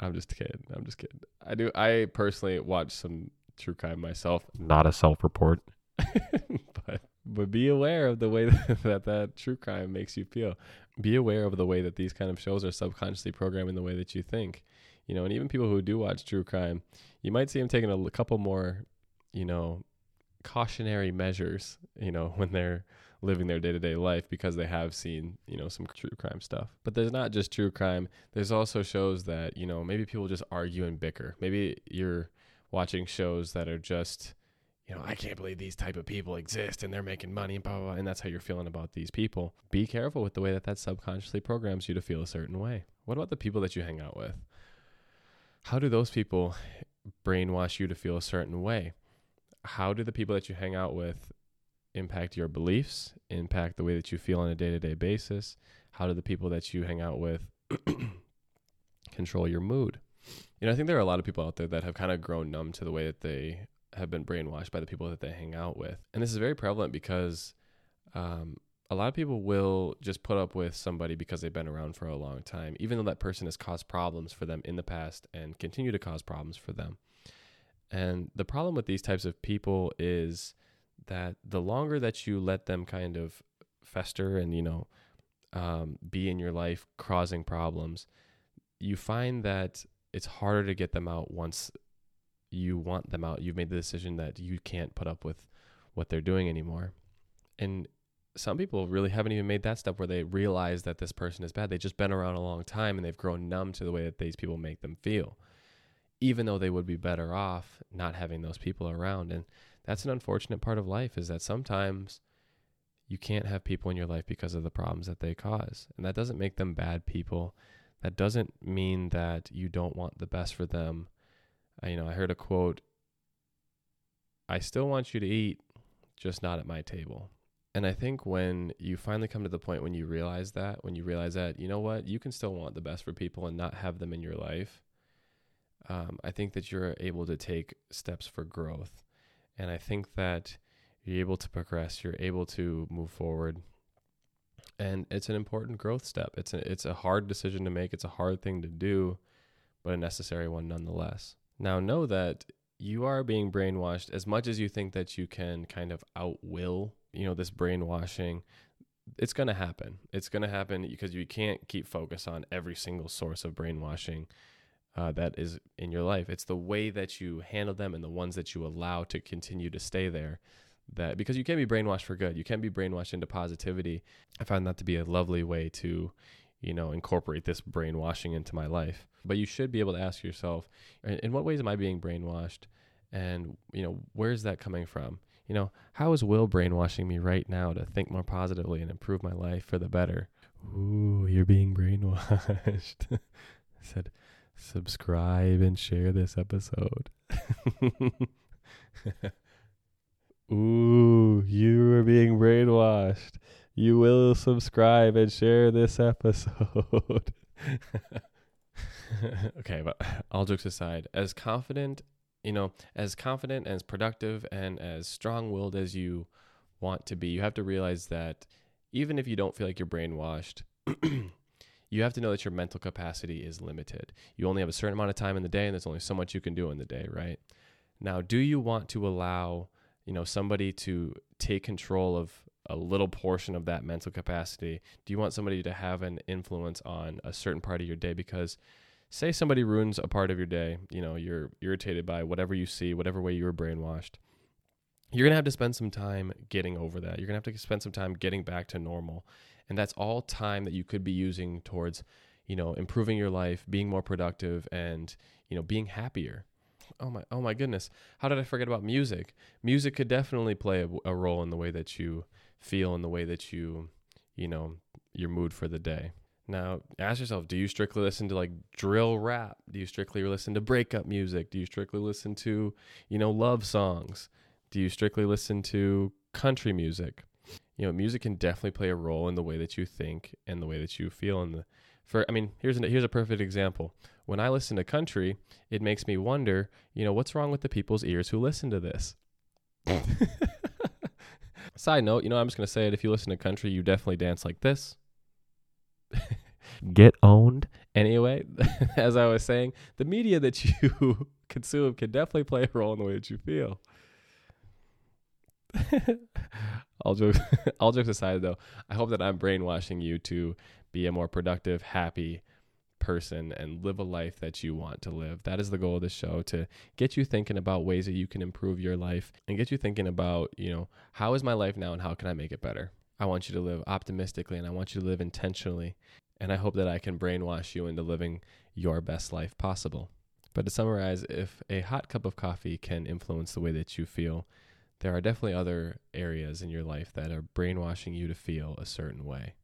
I'm 0.00 0.14
just 0.14 0.34
kidding. 0.34 0.64
I'm 0.74 0.84
just 0.84 0.98
kidding. 0.98 1.20
I 1.46 1.54
do. 1.54 1.70
I 1.74 2.06
personally 2.12 2.58
watch 2.58 2.92
some 2.92 3.30
true 3.58 3.74
crime 3.74 4.00
myself. 4.00 4.44
Not 4.58 4.86
a 4.86 4.92
self-report. 4.92 5.60
but 5.98 7.02
but 7.26 7.50
be 7.50 7.68
aware 7.68 8.06
of 8.06 8.18
the 8.18 8.28
way 8.28 8.46
that, 8.46 8.78
that 8.82 9.04
that 9.04 9.36
true 9.36 9.56
crime 9.56 9.92
makes 9.92 10.16
you 10.16 10.24
feel. 10.24 10.54
Be 11.00 11.16
aware 11.16 11.44
of 11.44 11.56
the 11.56 11.66
way 11.66 11.82
that 11.82 11.96
these 11.96 12.12
kind 12.12 12.30
of 12.30 12.40
shows 12.40 12.64
are 12.64 12.72
subconsciously 12.72 13.32
programming 13.32 13.74
the 13.74 13.82
way 13.82 13.94
that 13.96 14.14
you 14.14 14.22
think. 14.22 14.64
You 15.06 15.14
know, 15.14 15.24
and 15.24 15.32
even 15.32 15.48
people 15.48 15.68
who 15.68 15.82
do 15.82 15.98
watch 15.98 16.24
true 16.24 16.44
crime, 16.44 16.82
you 17.22 17.32
might 17.32 17.50
see 17.50 17.58
them 17.58 17.68
taking 17.68 17.90
a 17.90 18.10
couple 18.10 18.38
more, 18.38 18.84
you 19.32 19.44
know, 19.44 19.84
cautionary 20.42 21.10
measures, 21.12 21.78
you 21.98 22.12
know, 22.12 22.28
when 22.36 22.52
they're 22.52 22.84
living 23.22 23.46
their 23.46 23.60
day-to-day 23.60 23.96
life 23.96 24.28
because 24.30 24.56
they 24.56 24.66
have 24.66 24.94
seen, 24.94 25.36
you 25.46 25.56
know, 25.56 25.68
some 25.68 25.86
true 25.94 26.10
crime 26.16 26.40
stuff. 26.40 26.68
But 26.84 26.94
there's 26.94 27.12
not 27.12 27.32
just 27.32 27.52
true 27.52 27.70
crime. 27.70 28.08
There's 28.32 28.50
also 28.50 28.82
shows 28.82 29.24
that, 29.24 29.58
you 29.58 29.66
know, 29.66 29.84
maybe 29.84 30.06
people 30.06 30.26
just 30.26 30.42
argue 30.50 30.86
and 30.86 30.98
bicker. 30.98 31.36
Maybe 31.38 31.76
you're 31.84 32.30
watching 32.70 33.04
shows 33.04 33.52
that 33.52 33.68
are 33.68 33.78
just 33.78 34.34
you 34.90 34.96
know, 34.96 35.02
I 35.06 35.14
can't 35.14 35.36
believe 35.36 35.58
these 35.58 35.76
type 35.76 35.96
of 35.96 36.04
people 36.04 36.34
exist 36.34 36.82
and 36.82 36.92
they're 36.92 37.00
making 37.00 37.32
money 37.32 37.54
and 37.54 37.62
blah, 37.62 37.76
blah, 37.76 37.84
blah, 37.84 37.92
and 37.92 38.04
that's 38.04 38.22
how 38.22 38.28
you're 38.28 38.40
feeling 38.40 38.66
about 38.66 38.92
these 38.92 39.08
people. 39.08 39.54
Be 39.70 39.86
careful 39.86 40.20
with 40.20 40.34
the 40.34 40.40
way 40.40 40.52
that 40.52 40.64
that 40.64 40.80
subconsciously 40.80 41.38
programs 41.38 41.88
you 41.88 41.94
to 41.94 42.02
feel 42.02 42.22
a 42.22 42.26
certain 42.26 42.58
way. 42.58 42.86
What 43.04 43.16
about 43.16 43.30
the 43.30 43.36
people 43.36 43.60
that 43.60 43.76
you 43.76 43.82
hang 43.82 44.00
out 44.00 44.16
with? 44.16 44.34
How 45.62 45.78
do 45.78 45.88
those 45.88 46.10
people 46.10 46.56
brainwash 47.24 47.78
you 47.78 47.86
to 47.86 47.94
feel 47.94 48.16
a 48.16 48.22
certain 48.22 48.62
way? 48.62 48.94
How 49.64 49.92
do 49.92 50.04
the 50.04 50.12
people 50.12 50.34
that 50.34 50.48
you 50.48 50.54
hang 50.54 50.74
out 50.74 50.94
with 50.94 51.32
impact 51.94 52.36
your 52.36 52.48
beliefs, 52.48 53.14
impact 53.28 53.76
the 53.76 53.84
way 53.84 53.94
that 53.94 54.12
you 54.12 54.18
feel 54.18 54.40
on 54.40 54.48
a 54.48 54.54
day 54.54 54.70
to 54.70 54.78
day 54.78 54.94
basis? 54.94 55.56
How 55.92 56.06
do 56.06 56.14
the 56.14 56.22
people 56.22 56.48
that 56.50 56.72
you 56.72 56.84
hang 56.84 57.00
out 57.00 57.18
with 57.18 57.46
control 59.12 59.48
your 59.48 59.60
mood? 59.60 60.00
You 60.60 60.66
know, 60.66 60.72
I 60.72 60.76
think 60.76 60.86
there 60.86 60.96
are 60.96 61.00
a 61.00 61.04
lot 61.04 61.18
of 61.18 61.24
people 61.24 61.44
out 61.44 61.56
there 61.56 61.66
that 61.66 61.84
have 61.84 61.94
kind 61.94 62.12
of 62.12 62.20
grown 62.20 62.50
numb 62.50 62.72
to 62.72 62.84
the 62.84 62.92
way 62.92 63.06
that 63.06 63.20
they 63.20 63.66
have 63.96 64.10
been 64.10 64.24
brainwashed 64.24 64.70
by 64.70 64.80
the 64.80 64.86
people 64.86 65.08
that 65.10 65.20
they 65.20 65.32
hang 65.32 65.54
out 65.54 65.76
with. 65.76 65.98
And 66.12 66.22
this 66.22 66.30
is 66.30 66.36
very 66.36 66.54
prevalent 66.54 66.92
because 66.92 67.54
um, 68.14 68.56
a 68.90 68.94
lot 68.94 69.08
of 69.08 69.14
people 69.14 69.42
will 69.42 69.94
just 70.00 70.22
put 70.22 70.36
up 70.36 70.54
with 70.54 70.74
somebody 70.74 71.14
because 71.14 71.40
they've 71.40 71.52
been 71.52 71.68
around 71.68 71.96
for 71.96 72.08
a 72.08 72.16
long 72.16 72.42
time, 72.42 72.76
even 72.80 72.98
though 72.98 73.04
that 73.04 73.20
person 73.20 73.46
has 73.46 73.56
caused 73.56 73.88
problems 73.88 74.32
for 74.32 74.46
them 74.46 74.62
in 74.64 74.76
the 74.76 74.82
past 74.82 75.26
and 75.32 75.58
continue 75.58 75.92
to 75.92 75.98
cause 75.98 76.22
problems 76.22 76.56
for 76.56 76.72
them. 76.72 76.98
And 77.90 78.30
the 78.34 78.44
problem 78.44 78.74
with 78.74 78.86
these 78.86 79.02
types 79.02 79.24
of 79.24 79.40
people 79.42 79.92
is 79.98 80.54
that 81.06 81.36
the 81.44 81.60
longer 81.60 81.98
that 82.00 82.26
you 82.26 82.38
let 82.38 82.66
them 82.66 82.84
kind 82.84 83.16
of 83.16 83.42
fester 83.84 84.38
and, 84.38 84.54
you 84.54 84.62
know, 84.62 84.86
um, 85.52 85.98
be 86.08 86.30
in 86.30 86.38
your 86.38 86.52
life 86.52 86.86
causing 86.96 87.42
problems, 87.42 88.06
you 88.78 88.96
find 88.96 89.42
that 89.44 89.84
it's 90.12 90.26
harder 90.26 90.64
to 90.66 90.74
get 90.74 90.92
them 90.92 91.08
out 91.08 91.32
once 91.32 91.70
you 92.50 92.78
want 92.78 93.10
them 93.10 93.24
out. 93.24 93.42
You've 93.42 93.56
made 93.56 93.70
the 93.70 93.76
decision 93.76 94.16
that 94.16 94.38
you 94.38 94.58
can't 94.62 94.94
put 94.94 95.06
up 95.06 95.24
with 95.24 95.44
what 95.94 96.08
they're 96.08 96.20
doing 96.20 96.48
anymore. 96.48 96.92
And 97.58 97.88
some 98.36 98.56
people 98.56 98.88
really 98.88 99.10
haven't 99.10 99.32
even 99.32 99.46
made 99.46 99.62
that 99.64 99.78
step 99.78 99.98
where 99.98 100.06
they 100.06 100.22
realize 100.22 100.82
that 100.82 100.98
this 100.98 101.12
person 101.12 101.44
is 101.44 101.52
bad. 101.52 101.70
They've 101.70 101.80
just 101.80 101.96
been 101.96 102.12
around 102.12 102.36
a 102.36 102.40
long 102.40 102.62
time 102.64 102.96
and 102.96 103.04
they've 103.04 103.16
grown 103.16 103.48
numb 103.48 103.72
to 103.72 103.84
the 103.84 103.92
way 103.92 104.04
that 104.04 104.18
these 104.18 104.36
people 104.36 104.56
make 104.56 104.80
them 104.80 104.96
feel, 105.02 105.36
even 106.20 106.46
though 106.46 106.58
they 106.58 106.70
would 106.70 106.86
be 106.86 106.96
better 106.96 107.34
off 107.34 107.82
not 107.92 108.14
having 108.14 108.42
those 108.42 108.58
people 108.58 108.88
around. 108.88 109.32
And 109.32 109.44
that's 109.84 110.04
an 110.04 110.10
unfortunate 110.10 110.60
part 110.60 110.78
of 110.78 110.86
life 110.86 111.16
is 111.16 111.28
that 111.28 111.42
sometimes 111.42 112.20
you 113.08 113.18
can't 113.18 113.46
have 113.46 113.64
people 113.64 113.90
in 113.90 113.96
your 113.96 114.06
life 114.06 114.26
because 114.26 114.54
of 114.54 114.62
the 114.62 114.70
problems 114.70 115.06
that 115.06 115.20
they 115.20 115.34
cause. 115.34 115.88
And 115.96 116.06
that 116.06 116.14
doesn't 116.14 116.38
make 116.38 116.56
them 116.56 116.74
bad 116.74 117.06
people. 117.06 117.54
That 118.02 118.16
doesn't 118.16 118.54
mean 118.62 119.08
that 119.10 119.50
you 119.50 119.68
don't 119.68 119.96
want 119.96 120.18
the 120.18 120.26
best 120.26 120.54
for 120.54 120.66
them. 120.66 121.08
I, 121.82 121.88
you 121.88 121.96
know, 121.96 122.06
I 122.08 122.12
heard 122.12 122.30
a 122.30 122.36
quote 122.36 122.80
I 124.48 124.58
still 124.58 124.88
want 124.88 125.14
you 125.14 125.20
to 125.20 125.26
eat, 125.26 125.60
just 126.16 126.42
not 126.42 126.58
at 126.58 126.66
my 126.66 126.82
table. 126.82 127.30
And 127.72 127.86
I 127.86 127.92
think 127.92 128.26
when 128.26 128.72
you 128.78 128.96
finally 128.96 129.28
come 129.28 129.44
to 129.44 129.48
the 129.48 129.60
point 129.60 129.84
when 129.84 129.94
you 129.94 130.06
realize 130.06 130.52
that, 130.52 130.82
when 130.82 130.96
you 130.96 131.04
realize 131.04 131.34
that, 131.34 131.60
you 131.60 131.68
know 131.68 131.78
what, 131.78 132.08
you 132.08 132.18
can 132.18 132.32
still 132.32 132.52
want 132.52 132.74
the 132.74 132.80
best 132.80 133.04
for 133.04 133.12
people 133.12 133.46
and 133.46 133.56
not 133.56 133.74
have 133.74 134.00
them 134.00 134.12
in 134.12 134.22
your 134.22 134.34
life, 134.34 134.82
um, 135.88 136.18
I 136.22 136.30
think 136.30 136.52
that 136.52 136.70
you're 136.70 136.94
able 137.00 137.26
to 137.26 137.36
take 137.36 137.74
steps 137.90 138.26
for 138.26 138.44
growth. 138.44 139.04
And 139.58 139.70
I 139.70 139.78
think 139.78 140.14
that 140.14 140.56
you're 141.04 141.20
able 141.20 141.36
to 141.36 141.48
progress, 141.48 142.04
you're 142.04 142.16
able 142.18 142.46
to 142.46 142.86
move 142.90 143.10
forward. 143.10 143.62
And 144.78 145.06
it's 145.10 145.28
an 145.28 145.36
important 145.36 145.78
growth 145.78 146.04
step. 146.04 146.30
It's 146.36 146.54
a, 146.54 146.70
it's 146.70 146.84
a 146.84 146.94
hard 146.94 147.26
decision 147.26 147.64
to 147.64 147.70
make, 147.70 147.92
it's 147.92 148.04
a 148.04 148.08
hard 148.08 148.40
thing 148.40 148.62
to 148.62 148.68
do, 148.68 149.18
but 149.82 149.94
a 149.94 149.96
necessary 149.96 150.48
one 150.48 150.68
nonetheless. 150.68 151.36
Now, 151.58 151.80
know 151.80 152.06
that 152.06 152.44
you 152.78 153.04
are 153.04 153.22
being 153.22 153.52
brainwashed 153.52 154.10
as 154.10 154.26
much 154.26 154.46
as 154.46 154.58
you 154.58 154.68
think 154.68 154.94
that 154.94 155.18
you 155.18 155.26
can 155.26 155.66
kind 155.66 155.92
of 155.92 156.02
outwill, 156.16 156.92
you 157.12 157.26
know, 157.26 157.34
this 157.34 157.50
brainwashing. 157.50 158.42
It's 159.18 159.34
going 159.34 159.48
to 159.48 159.54
happen. 159.54 159.98
It's 160.12 160.30
going 160.30 160.42
to 160.42 160.48
happen 160.48 160.82
because 160.82 161.14
you 161.14 161.26
can't 161.26 161.66
keep 161.68 161.86
focus 161.86 162.26
on 162.26 162.46
every 162.50 162.74
single 162.74 163.08
source 163.08 163.44
of 163.44 163.54
brainwashing 163.54 164.28
uh, 164.96 165.12
that 165.12 165.38
is 165.38 165.58
in 165.78 165.92
your 165.92 166.02
life. 166.02 166.28
It's 166.28 166.44
the 166.44 166.56
way 166.56 166.90
that 166.90 167.20
you 167.20 167.40
handle 167.40 167.74
them 167.74 167.94
and 167.94 168.02
the 168.02 168.08
ones 168.08 168.34
that 168.34 168.54
you 168.54 168.66
allow 168.66 169.04
to 169.04 169.20
continue 169.20 169.70
to 169.70 169.78
stay 169.78 170.08
there. 170.08 170.40
That 170.92 171.16
because 171.16 171.36
you 171.36 171.44
can't 171.44 171.56
be 171.56 171.66
brainwashed 171.66 172.02
for 172.02 172.16
good, 172.16 172.36
you 172.36 172.42
can't 172.42 172.62
be 172.62 172.70
brainwashed 172.70 173.14
into 173.14 173.26
positivity. 173.26 174.02
I 174.40 174.44
find 174.44 174.66
that 174.66 174.76
to 174.78 174.84
be 174.84 174.96
a 174.96 175.04
lovely 175.04 175.44
way 175.44 175.68
to, 175.74 176.10
you 176.60 176.74
know, 176.74 176.90
incorporate 176.90 177.44
this 177.44 177.60
brainwashing 177.60 178.32
into 178.32 178.56
my 178.56 178.66
life. 178.66 179.06
But 179.24 179.36
you 179.36 179.46
should 179.46 179.70
be 179.70 179.78
able 179.78 179.92
to 179.92 180.00
ask 180.00 180.24
yourself, 180.24 180.68
in 181.04 181.30
what 181.30 181.44
ways 181.44 181.60
am 181.60 181.68
I 181.68 181.76
being 181.76 182.00
brainwashed? 182.00 182.64
And, 183.12 183.56
you 183.72 183.82
know, 183.82 184.00
where's 184.14 184.42
that 184.42 184.58
coming 184.58 184.84
from? 184.84 185.20
You 185.46 185.54
know, 185.54 185.70
how 185.94 186.12
is 186.12 186.24
Will 186.24 186.48
brainwashing 186.48 187.06
me 187.06 187.18
right 187.18 187.48
now 187.48 187.72
to 187.72 187.84
think 187.84 188.10
more 188.10 188.22
positively 188.22 188.82
and 188.82 188.90
improve 188.90 189.22
my 189.22 189.32
life 189.32 189.64
for 189.64 189.78
the 189.78 189.88
better? 189.88 190.28
Ooh, 190.76 191.26
you're 191.28 191.44
being 191.44 191.74
brainwashed. 191.74 193.06
I 193.10 193.18
said, 193.82 194.10
subscribe 194.60 195.60
and 195.60 195.78
share 195.78 196.12
this 196.12 196.36
episode. 196.38 197.10
Ooh, 200.52 201.44
you 201.46 201.92
are 201.94 202.02
being 202.02 202.38
brainwashed. 202.38 203.36
You 203.74 203.98
will 203.98 204.34
subscribe 204.34 205.16
and 205.16 205.32
share 205.32 205.70
this 205.70 205.98
episode. 206.00 207.32
okay, 209.58 209.82
but 209.82 210.00
all 210.30 210.44
jokes 210.44 210.66
aside, 210.66 211.08
as 211.12 211.32
confident, 211.32 212.02
you 212.42 212.52
know, 212.52 212.72
as 212.94 213.14
confident, 213.14 213.66
as 213.66 213.82
productive, 213.82 214.46
and 214.50 214.78
as 214.80 215.06
strong 215.06 215.50
willed 215.50 215.76
as 215.76 215.94
you 215.94 216.26
want 216.80 217.06
to 217.06 217.16
be, 217.16 217.28
you 217.28 217.40
have 217.40 217.54
to 217.54 217.62
realize 217.62 218.06
that 218.06 218.46
even 218.92 219.18
if 219.18 219.28
you 219.28 219.36
don't 219.36 219.54
feel 219.54 219.66
like 219.66 219.78
you're 219.78 219.86
brainwashed, 219.86 220.62
you 221.90 222.02
have 222.02 222.12
to 222.14 222.20
know 222.20 222.30
that 222.30 222.44
your 222.44 222.52
mental 222.52 222.80
capacity 222.80 223.38
is 223.38 223.60
limited. 223.60 224.12
You 224.36 224.48
only 224.48 224.62
have 224.62 224.68
a 224.68 224.72
certain 224.72 224.94
amount 224.94 225.10
of 225.10 225.16
time 225.16 225.36
in 225.36 225.42
the 225.42 225.48
day, 225.48 225.66
and 225.66 225.74
there's 225.74 225.86
only 225.86 226.00
so 226.00 226.14
much 226.14 226.34
you 226.34 226.40
can 226.40 226.54
do 226.54 226.70
in 226.70 226.78
the 226.78 226.84
day, 226.84 227.08
right? 227.10 227.38
Now, 228.00 228.20
do 228.20 228.38
you 228.38 228.60
want 228.60 228.88
to 228.90 229.06
allow, 229.06 229.68
you 230.06 230.12
know, 230.12 230.24
somebody 230.24 230.72
to 230.72 231.14
take 231.38 231.64
control 231.64 232.16
of 232.16 232.32
a 232.66 232.76
little 232.76 233.08
portion 233.08 233.56
of 233.56 233.64
that 233.64 233.82
mental 233.82 234.12
capacity? 234.12 234.80
Do 235.04 235.12
you 235.12 235.18
want 235.18 235.34
somebody 235.34 235.62
to 235.64 235.72
have 235.72 236.02
an 236.02 236.20
influence 236.28 236.80
on 236.86 237.20
a 237.24 237.32
certain 237.32 237.60
part 237.60 237.80
of 237.80 237.86
your 237.86 237.96
day? 237.96 238.12
Because 238.12 238.56
say 239.10 239.32
somebody 239.32 239.64
ruins 239.64 239.98
a 239.98 240.06
part 240.06 240.30
of 240.30 240.38
your 240.38 240.46
day, 240.46 240.78
you 240.90 241.02
know, 241.02 241.16
you're 241.16 241.50
irritated 241.60 242.06
by 242.06 242.22
whatever 242.22 242.54
you 242.54 242.66
see, 242.66 242.94
whatever 242.94 243.20
way 243.20 243.32
you 243.32 243.44
were 243.44 243.52
brainwashed. 243.52 244.14
You're 245.12 245.24
going 245.24 245.32
to 245.32 245.36
have 245.36 245.44
to 245.44 245.50
spend 245.50 245.74
some 245.74 245.90
time 245.90 246.32
getting 246.48 246.76
over 246.76 247.00
that. 247.00 247.18
You're 247.18 247.26
going 247.26 247.40
to 247.40 247.48
have 247.48 247.54
to 247.54 247.60
spend 247.60 247.82
some 247.82 247.92
time 247.92 248.14
getting 248.14 248.44
back 248.44 248.68
to 248.68 248.78
normal. 248.78 249.26
And 249.68 249.76
that's 249.76 249.92
all 249.94 250.22
time 250.22 250.64
that 250.64 250.72
you 250.72 250.84
could 250.84 251.02
be 251.02 251.12
using 251.12 251.62
towards, 251.62 252.02
you 252.46 252.56
know, 252.56 252.74
improving 252.74 253.16
your 253.16 253.30
life, 253.30 253.64
being 253.68 253.88
more 253.88 254.02
productive 254.02 254.68
and, 254.70 255.14
you 255.48 255.56
know, 255.56 255.62
being 255.62 255.86
happier. 255.86 256.44
Oh 256.98 257.10
my 257.10 257.22
oh 257.30 257.40
my 257.40 257.54
goodness. 257.54 257.88
How 258.18 258.28
did 258.28 258.38
I 258.38 258.44
forget 258.44 258.66
about 258.66 258.82
music? 258.82 259.34
Music 259.62 259.94
could 259.94 260.08
definitely 260.08 260.54
play 260.54 260.82
a, 260.82 260.88
a 261.04 261.14
role 261.14 261.42
in 261.42 261.50
the 261.50 261.56
way 261.56 261.70
that 261.70 261.98
you 261.98 262.24
feel 262.58 262.94
in 262.94 263.02
the 263.02 263.08
way 263.08 263.24
that 263.24 263.52
you, 263.52 263.90
you 264.36 264.48
know, 264.48 264.76
your 265.14 265.28
mood 265.28 265.52
for 265.52 265.68
the 265.68 265.78
day. 265.78 266.12
Now, 266.48 266.80
ask 266.98 267.20
yourself, 267.20 267.46
do 267.46 267.56
you 267.56 267.68
strictly 267.68 268.02
listen 268.02 268.28
to 268.28 268.34
like 268.34 268.50
drill 268.76 269.18
rap? 269.18 269.58
Do 269.70 269.78
you 269.78 269.86
strictly 269.86 270.24
listen 270.24 270.54
to 270.54 270.60
breakup 270.60 271.06
music? 271.06 271.50
Do 271.50 271.58
you 271.58 271.66
strictly 271.66 272.00
listen 272.00 272.34
to, 272.36 272.74
you 273.08 273.18
know, 273.18 273.30
love 273.30 273.64
songs? 273.64 274.28
Do 274.70 274.80
you 274.80 274.88
strictly 274.88 275.24
listen 275.24 275.62
to 275.64 276.12
country 276.32 276.72
music? 276.72 277.24
You 277.76 277.86
know, 277.86 277.92
music 277.92 278.22
can 278.22 278.34
definitely 278.34 278.72
play 278.72 278.90
a 278.90 278.94
role 278.94 279.28
in 279.28 279.34
the 279.34 279.42
way 279.42 279.56
that 279.56 279.76
you 279.76 279.86
think 279.86 280.34
and 280.46 280.62
the 280.62 280.66
way 280.66 280.78
that 280.78 280.98
you 280.98 281.10
feel 281.10 281.42
and 281.42 281.54
the 281.54 281.64
for 282.04 282.24
I 282.28 282.32
mean, 282.32 282.50
here's 282.58 282.76
an, 282.76 282.82
here's 282.82 283.04
a 283.04 283.08
perfect 283.08 283.40
example. 283.40 283.94
When 284.26 284.40
I 284.40 284.48
listen 284.48 284.76
to 284.76 284.84
country, 284.84 285.36
it 285.70 285.80
makes 285.80 286.06
me 286.06 286.16
wonder, 286.16 286.68
you 286.92 287.04
know, 287.04 287.12
what's 287.12 287.34
wrong 287.34 287.50
with 287.52 287.60
the 287.60 287.68
people's 287.68 288.04
ears 288.04 288.28
who 288.28 288.38
listen 288.40 288.68
to 288.70 288.80
this? 288.80 289.14
Side 291.76 292.04
note, 292.04 292.24
you 292.24 292.28
know, 292.30 292.36
I'm 292.36 292.48
just 292.48 292.56
to 292.56 292.66
say 292.66 292.88
it 292.88 292.94
if 292.94 293.04
you 293.04 293.10
listen 293.10 293.30
to 293.30 293.36
country, 293.36 293.70
you 293.70 293.82
definitely 293.82 294.16
dance 294.16 294.44
like 294.44 294.60
this. 294.60 294.96
Get 296.92 297.14
owned. 297.22 297.68
Anyway, 297.94 298.44
as 298.96 299.16
I 299.16 299.26
was 299.26 299.42
saying, 299.44 299.72
the 299.96 300.04
media 300.04 300.40
that 300.40 300.64
you 300.64 301.28
consume 301.48 301.94
can 301.94 302.10
definitely 302.10 302.44
play 302.44 302.64
a 302.64 302.70
role 302.72 302.92
in 302.92 302.98
the 302.98 303.04
way 303.04 303.14
that 303.14 303.30
you 303.30 303.38
feel. 303.38 303.80
all 307.04 307.14
jokes, 307.14 307.38
all 307.80 307.92
jokes 307.92 308.08
aside, 308.08 308.42
though, 308.42 308.56
I 308.88 308.94
hope 308.94 309.10
that 309.10 309.22
I'm 309.22 309.36
brainwashing 309.36 310.00
you 310.00 310.18
to 310.20 310.56
be 310.92 311.06
a 311.06 311.12
more 311.12 311.28
productive, 311.28 311.82
happy 311.82 312.42
person 312.98 313.52
and 313.52 313.82
live 313.84 313.98
a 313.98 314.04
life 314.04 314.38
that 314.40 314.62
you 314.62 314.74
want 314.74 315.02
to 315.02 315.10
live. 315.10 315.42
That 315.44 315.58
is 315.58 315.70
the 315.70 315.78
goal 315.78 315.96
of 315.96 316.02
the 316.02 316.08
show 316.08 316.42
to 316.42 316.68
get 316.96 317.16
you 317.16 317.24
thinking 317.24 317.56
about 317.56 317.84
ways 317.84 318.06
that 318.06 318.12
you 318.12 318.26
can 318.26 318.42
improve 318.42 318.78
your 318.78 318.96
life 318.96 319.32
and 319.48 319.56
get 319.56 319.70
you 319.70 319.78
thinking 319.78 320.06
about, 320.06 320.50
you 320.56 320.70
know, 320.70 320.88
how 321.12 321.34
is 321.34 321.42
my 321.42 321.54
life 321.54 321.76
now 321.76 321.92
and 321.92 322.02
how 322.02 322.14
can 322.14 322.28
I 322.28 322.34
make 322.34 322.52
it 322.52 322.60
better? 322.60 322.92
I 323.18 323.26
want 323.26 323.48
you 323.48 323.54
to 323.54 323.60
live 323.60 323.82
optimistically 323.86 324.58
and 324.58 324.66
I 324.66 324.70
want 324.70 324.94
you 324.94 325.00
to 325.00 325.06
live 325.06 325.20
intentionally. 325.20 325.96
And 326.40 326.52
I 326.52 326.56
hope 326.56 326.74
that 326.76 326.88
I 326.88 326.98
can 326.98 327.18
brainwash 327.18 327.74
you 327.74 327.86
into 327.86 328.02
living 328.02 328.40
your 328.74 329.00
best 329.00 329.32
life 329.32 329.58
possible. 329.58 330.10
But 330.54 330.64
to 330.64 330.70
summarize, 330.70 331.24
if 331.24 331.62
a 331.68 331.80
hot 331.80 332.08
cup 332.08 332.24
of 332.24 332.36
coffee 332.36 332.78
can 332.78 333.06
influence 333.06 333.52
the 333.52 333.60
way 333.60 333.72
that 333.72 333.98
you 333.98 334.06
feel, 334.06 334.46
there 335.00 335.14
are 335.14 335.20
definitely 335.20 335.54
other 335.54 335.98
areas 336.14 336.62
in 336.62 336.70
your 336.70 336.82
life 336.82 337.12
that 337.14 337.30
are 337.30 337.42
brainwashing 337.42 338.14
you 338.14 338.28
to 338.28 338.34
feel 338.34 338.74
a 338.78 338.86
certain 338.86 339.24
way. 339.24 339.54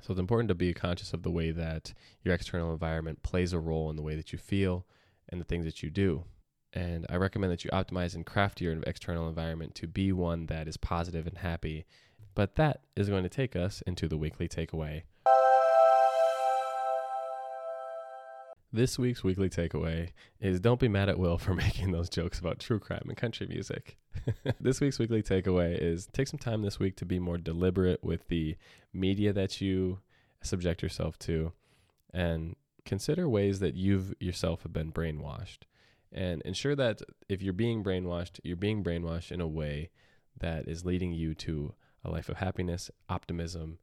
So 0.00 0.12
it's 0.12 0.20
important 0.20 0.48
to 0.48 0.54
be 0.54 0.74
conscious 0.74 1.12
of 1.12 1.22
the 1.22 1.30
way 1.30 1.50
that 1.50 1.92
your 2.22 2.34
external 2.34 2.72
environment 2.72 3.22
plays 3.22 3.52
a 3.52 3.58
role 3.58 3.90
in 3.90 3.96
the 3.96 4.02
way 4.02 4.16
that 4.16 4.32
you 4.32 4.38
feel 4.38 4.86
and 5.28 5.40
the 5.40 5.44
things 5.44 5.64
that 5.64 5.82
you 5.82 5.90
do. 5.90 6.24
And 6.72 7.06
I 7.08 7.16
recommend 7.16 7.52
that 7.52 7.64
you 7.64 7.70
optimize 7.70 8.14
and 8.14 8.26
craft 8.26 8.60
your 8.60 8.76
external 8.86 9.28
environment 9.28 9.74
to 9.76 9.86
be 9.86 10.10
one 10.12 10.46
that 10.46 10.66
is 10.66 10.76
positive 10.76 11.26
and 11.26 11.38
happy 11.38 11.86
but 12.34 12.56
that 12.56 12.80
is 12.96 13.08
going 13.08 13.22
to 13.22 13.28
take 13.28 13.56
us 13.56 13.82
into 13.86 14.08
the 14.08 14.16
weekly 14.16 14.48
takeaway. 14.48 15.02
This 18.74 18.98
week's 18.98 19.22
weekly 19.22 19.48
takeaway 19.48 20.08
is 20.40 20.58
don't 20.58 20.80
be 20.80 20.88
mad 20.88 21.08
at 21.08 21.16
Will 21.16 21.38
for 21.38 21.54
making 21.64 21.92
those 21.92 22.08
jokes 22.08 22.40
about 22.40 22.58
true 22.58 22.80
crime 22.80 23.04
and 23.06 23.16
country 23.16 23.46
music. 23.46 23.96
this 24.60 24.80
week's 24.80 24.98
weekly 24.98 25.22
takeaway 25.22 25.78
is 25.78 26.08
take 26.12 26.26
some 26.26 26.40
time 26.40 26.62
this 26.62 26.80
week 26.80 26.96
to 26.96 27.04
be 27.04 27.20
more 27.20 27.38
deliberate 27.38 28.02
with 28.02 28.26
the 28.26 28.56
media 28.92 29.32
that 29.32 29.60
you 29.60 30.00
subject 30.42 30.82
yourself 30.82 31.16
to 31.20 31.52
and 32.12 32.56
consider 32.84 33.28
ways 33.28 33.60
that 33.60 33.76
you've 33.76 34.12
yourself 34.18 34.64
have 34.64 34.72
been 34.72 34.90
brainwashed 34.90 35.58
and 36.10 36.42
ensure 36.42 36.74
that 36.74 37.00
if 37.28 37.42
you're 37.42 37.52
being 37.52 37.84
brainwashed, 37.84 38.40
you're 38.42 38.56
being 38.56 38.82
brainwashed 38.82 39.30
in 39.30 39.40
a 39.40 39.46
way 39.46 39.90
that 40.36 40.66
is 40.66 40.84
leading 40.84 41.12
you 41.12 41.32
to 41.32 41.74
a 42.04 42.10
life 42.10 42.28
of 42.28 42.38
happiness, 42.38 42.90
optimism, 43.08 43.78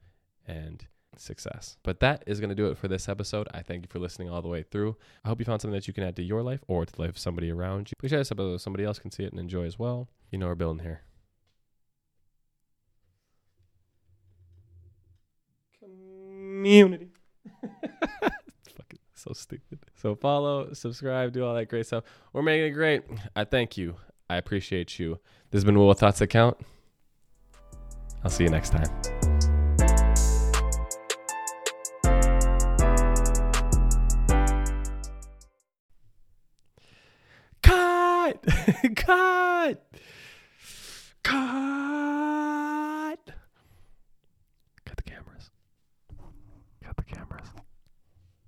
and 0.46 0.88
success. 1.18 1.78
But 1.84 2.00
that 2.00 2.24
is 2.28 2.40
going 2.40 2.50
to 2.50 2.56
do 2.56 2.68
it 2.68 2.78
for 2.78 2.88
this 2.88 3.10
episode. 3.10 3.48
I 3.54 3.62
thank 3.62 3.84
you 3.84 3.88
for 3.90 4.00
listening 4.00 4.30
all 4.30 4.42
the 4.42 4.48
way 4.48 4.64
through. 4.64 4.96
I 5.24 5.30
hope 5.30 5.40
you 5.40 5.46
found 5.46 5.62
something 5.62 5.76
that 5.76 5.88
you 5.88 5.94
can 5.94 6.04
add 6.04 6.16
to 6.18 6.24
your 6.24 6.42
life 6.42 6.62
or 6.68 6.86
to 6.86 6.94
the 6.94 7.02
life 7.02 7.12
of 7.12 7.18
somebody 7.18 7.52
around 7.52 7.90
you. 7.90 7.94
Please 8.00 8.10
share 8.10 8.20
this 8.20 8.32
episode 8.32 8.54
so 8.54 8.58
somebody 8.58 8.84
else 8.84 9.00
can 9.00 9.12
see 9.12 9.24
it 9.24 9.32
and 9.32 9.40
enjoy 9.40 9.66
as 9.66 9.78
well. 9.78 10.10
You 10.32 10.40
know 10.40 10.48
we're 10.48 10.56
building 10.56 10.84
here. 10.84 11.02
Community. 15.80 17.10
fucking 18.22 19.00
so 19.14 19.34
stupid. 19.34 19.80
So 19.96 20.16
follow, 20.16 20.74
subscribe, 20.74 21.34
do 21.34 21.46
all 21.46 21.56
that 21.56 21.68
great 21.68 21.86
stuff. 21.86 22.04
We're 22.34 22.42
making 22.42 22.68
it 22.68 22.72
great. 22.72 23.04
I 23.36 23.44
thank 23.44 23.78
you. 23.78 23.96
I 24.30 24.38
appreciate 24.38 24.98
you. 24.98 25.20
This 25.50 25.60
has 25.60 25.66
been 25.66 25.78
Will 25.78 25.94
Thoughts 25.94 26.20
That 26.20 26.28
Count. 26.28 26.58
I'll 28.24 28.30
see 28.30 28.44
you 28.44 28.50
next 28.50 28.70
time. 28.70 29.21
Cut! 39.12 39.78
Cut! 41.22 41.71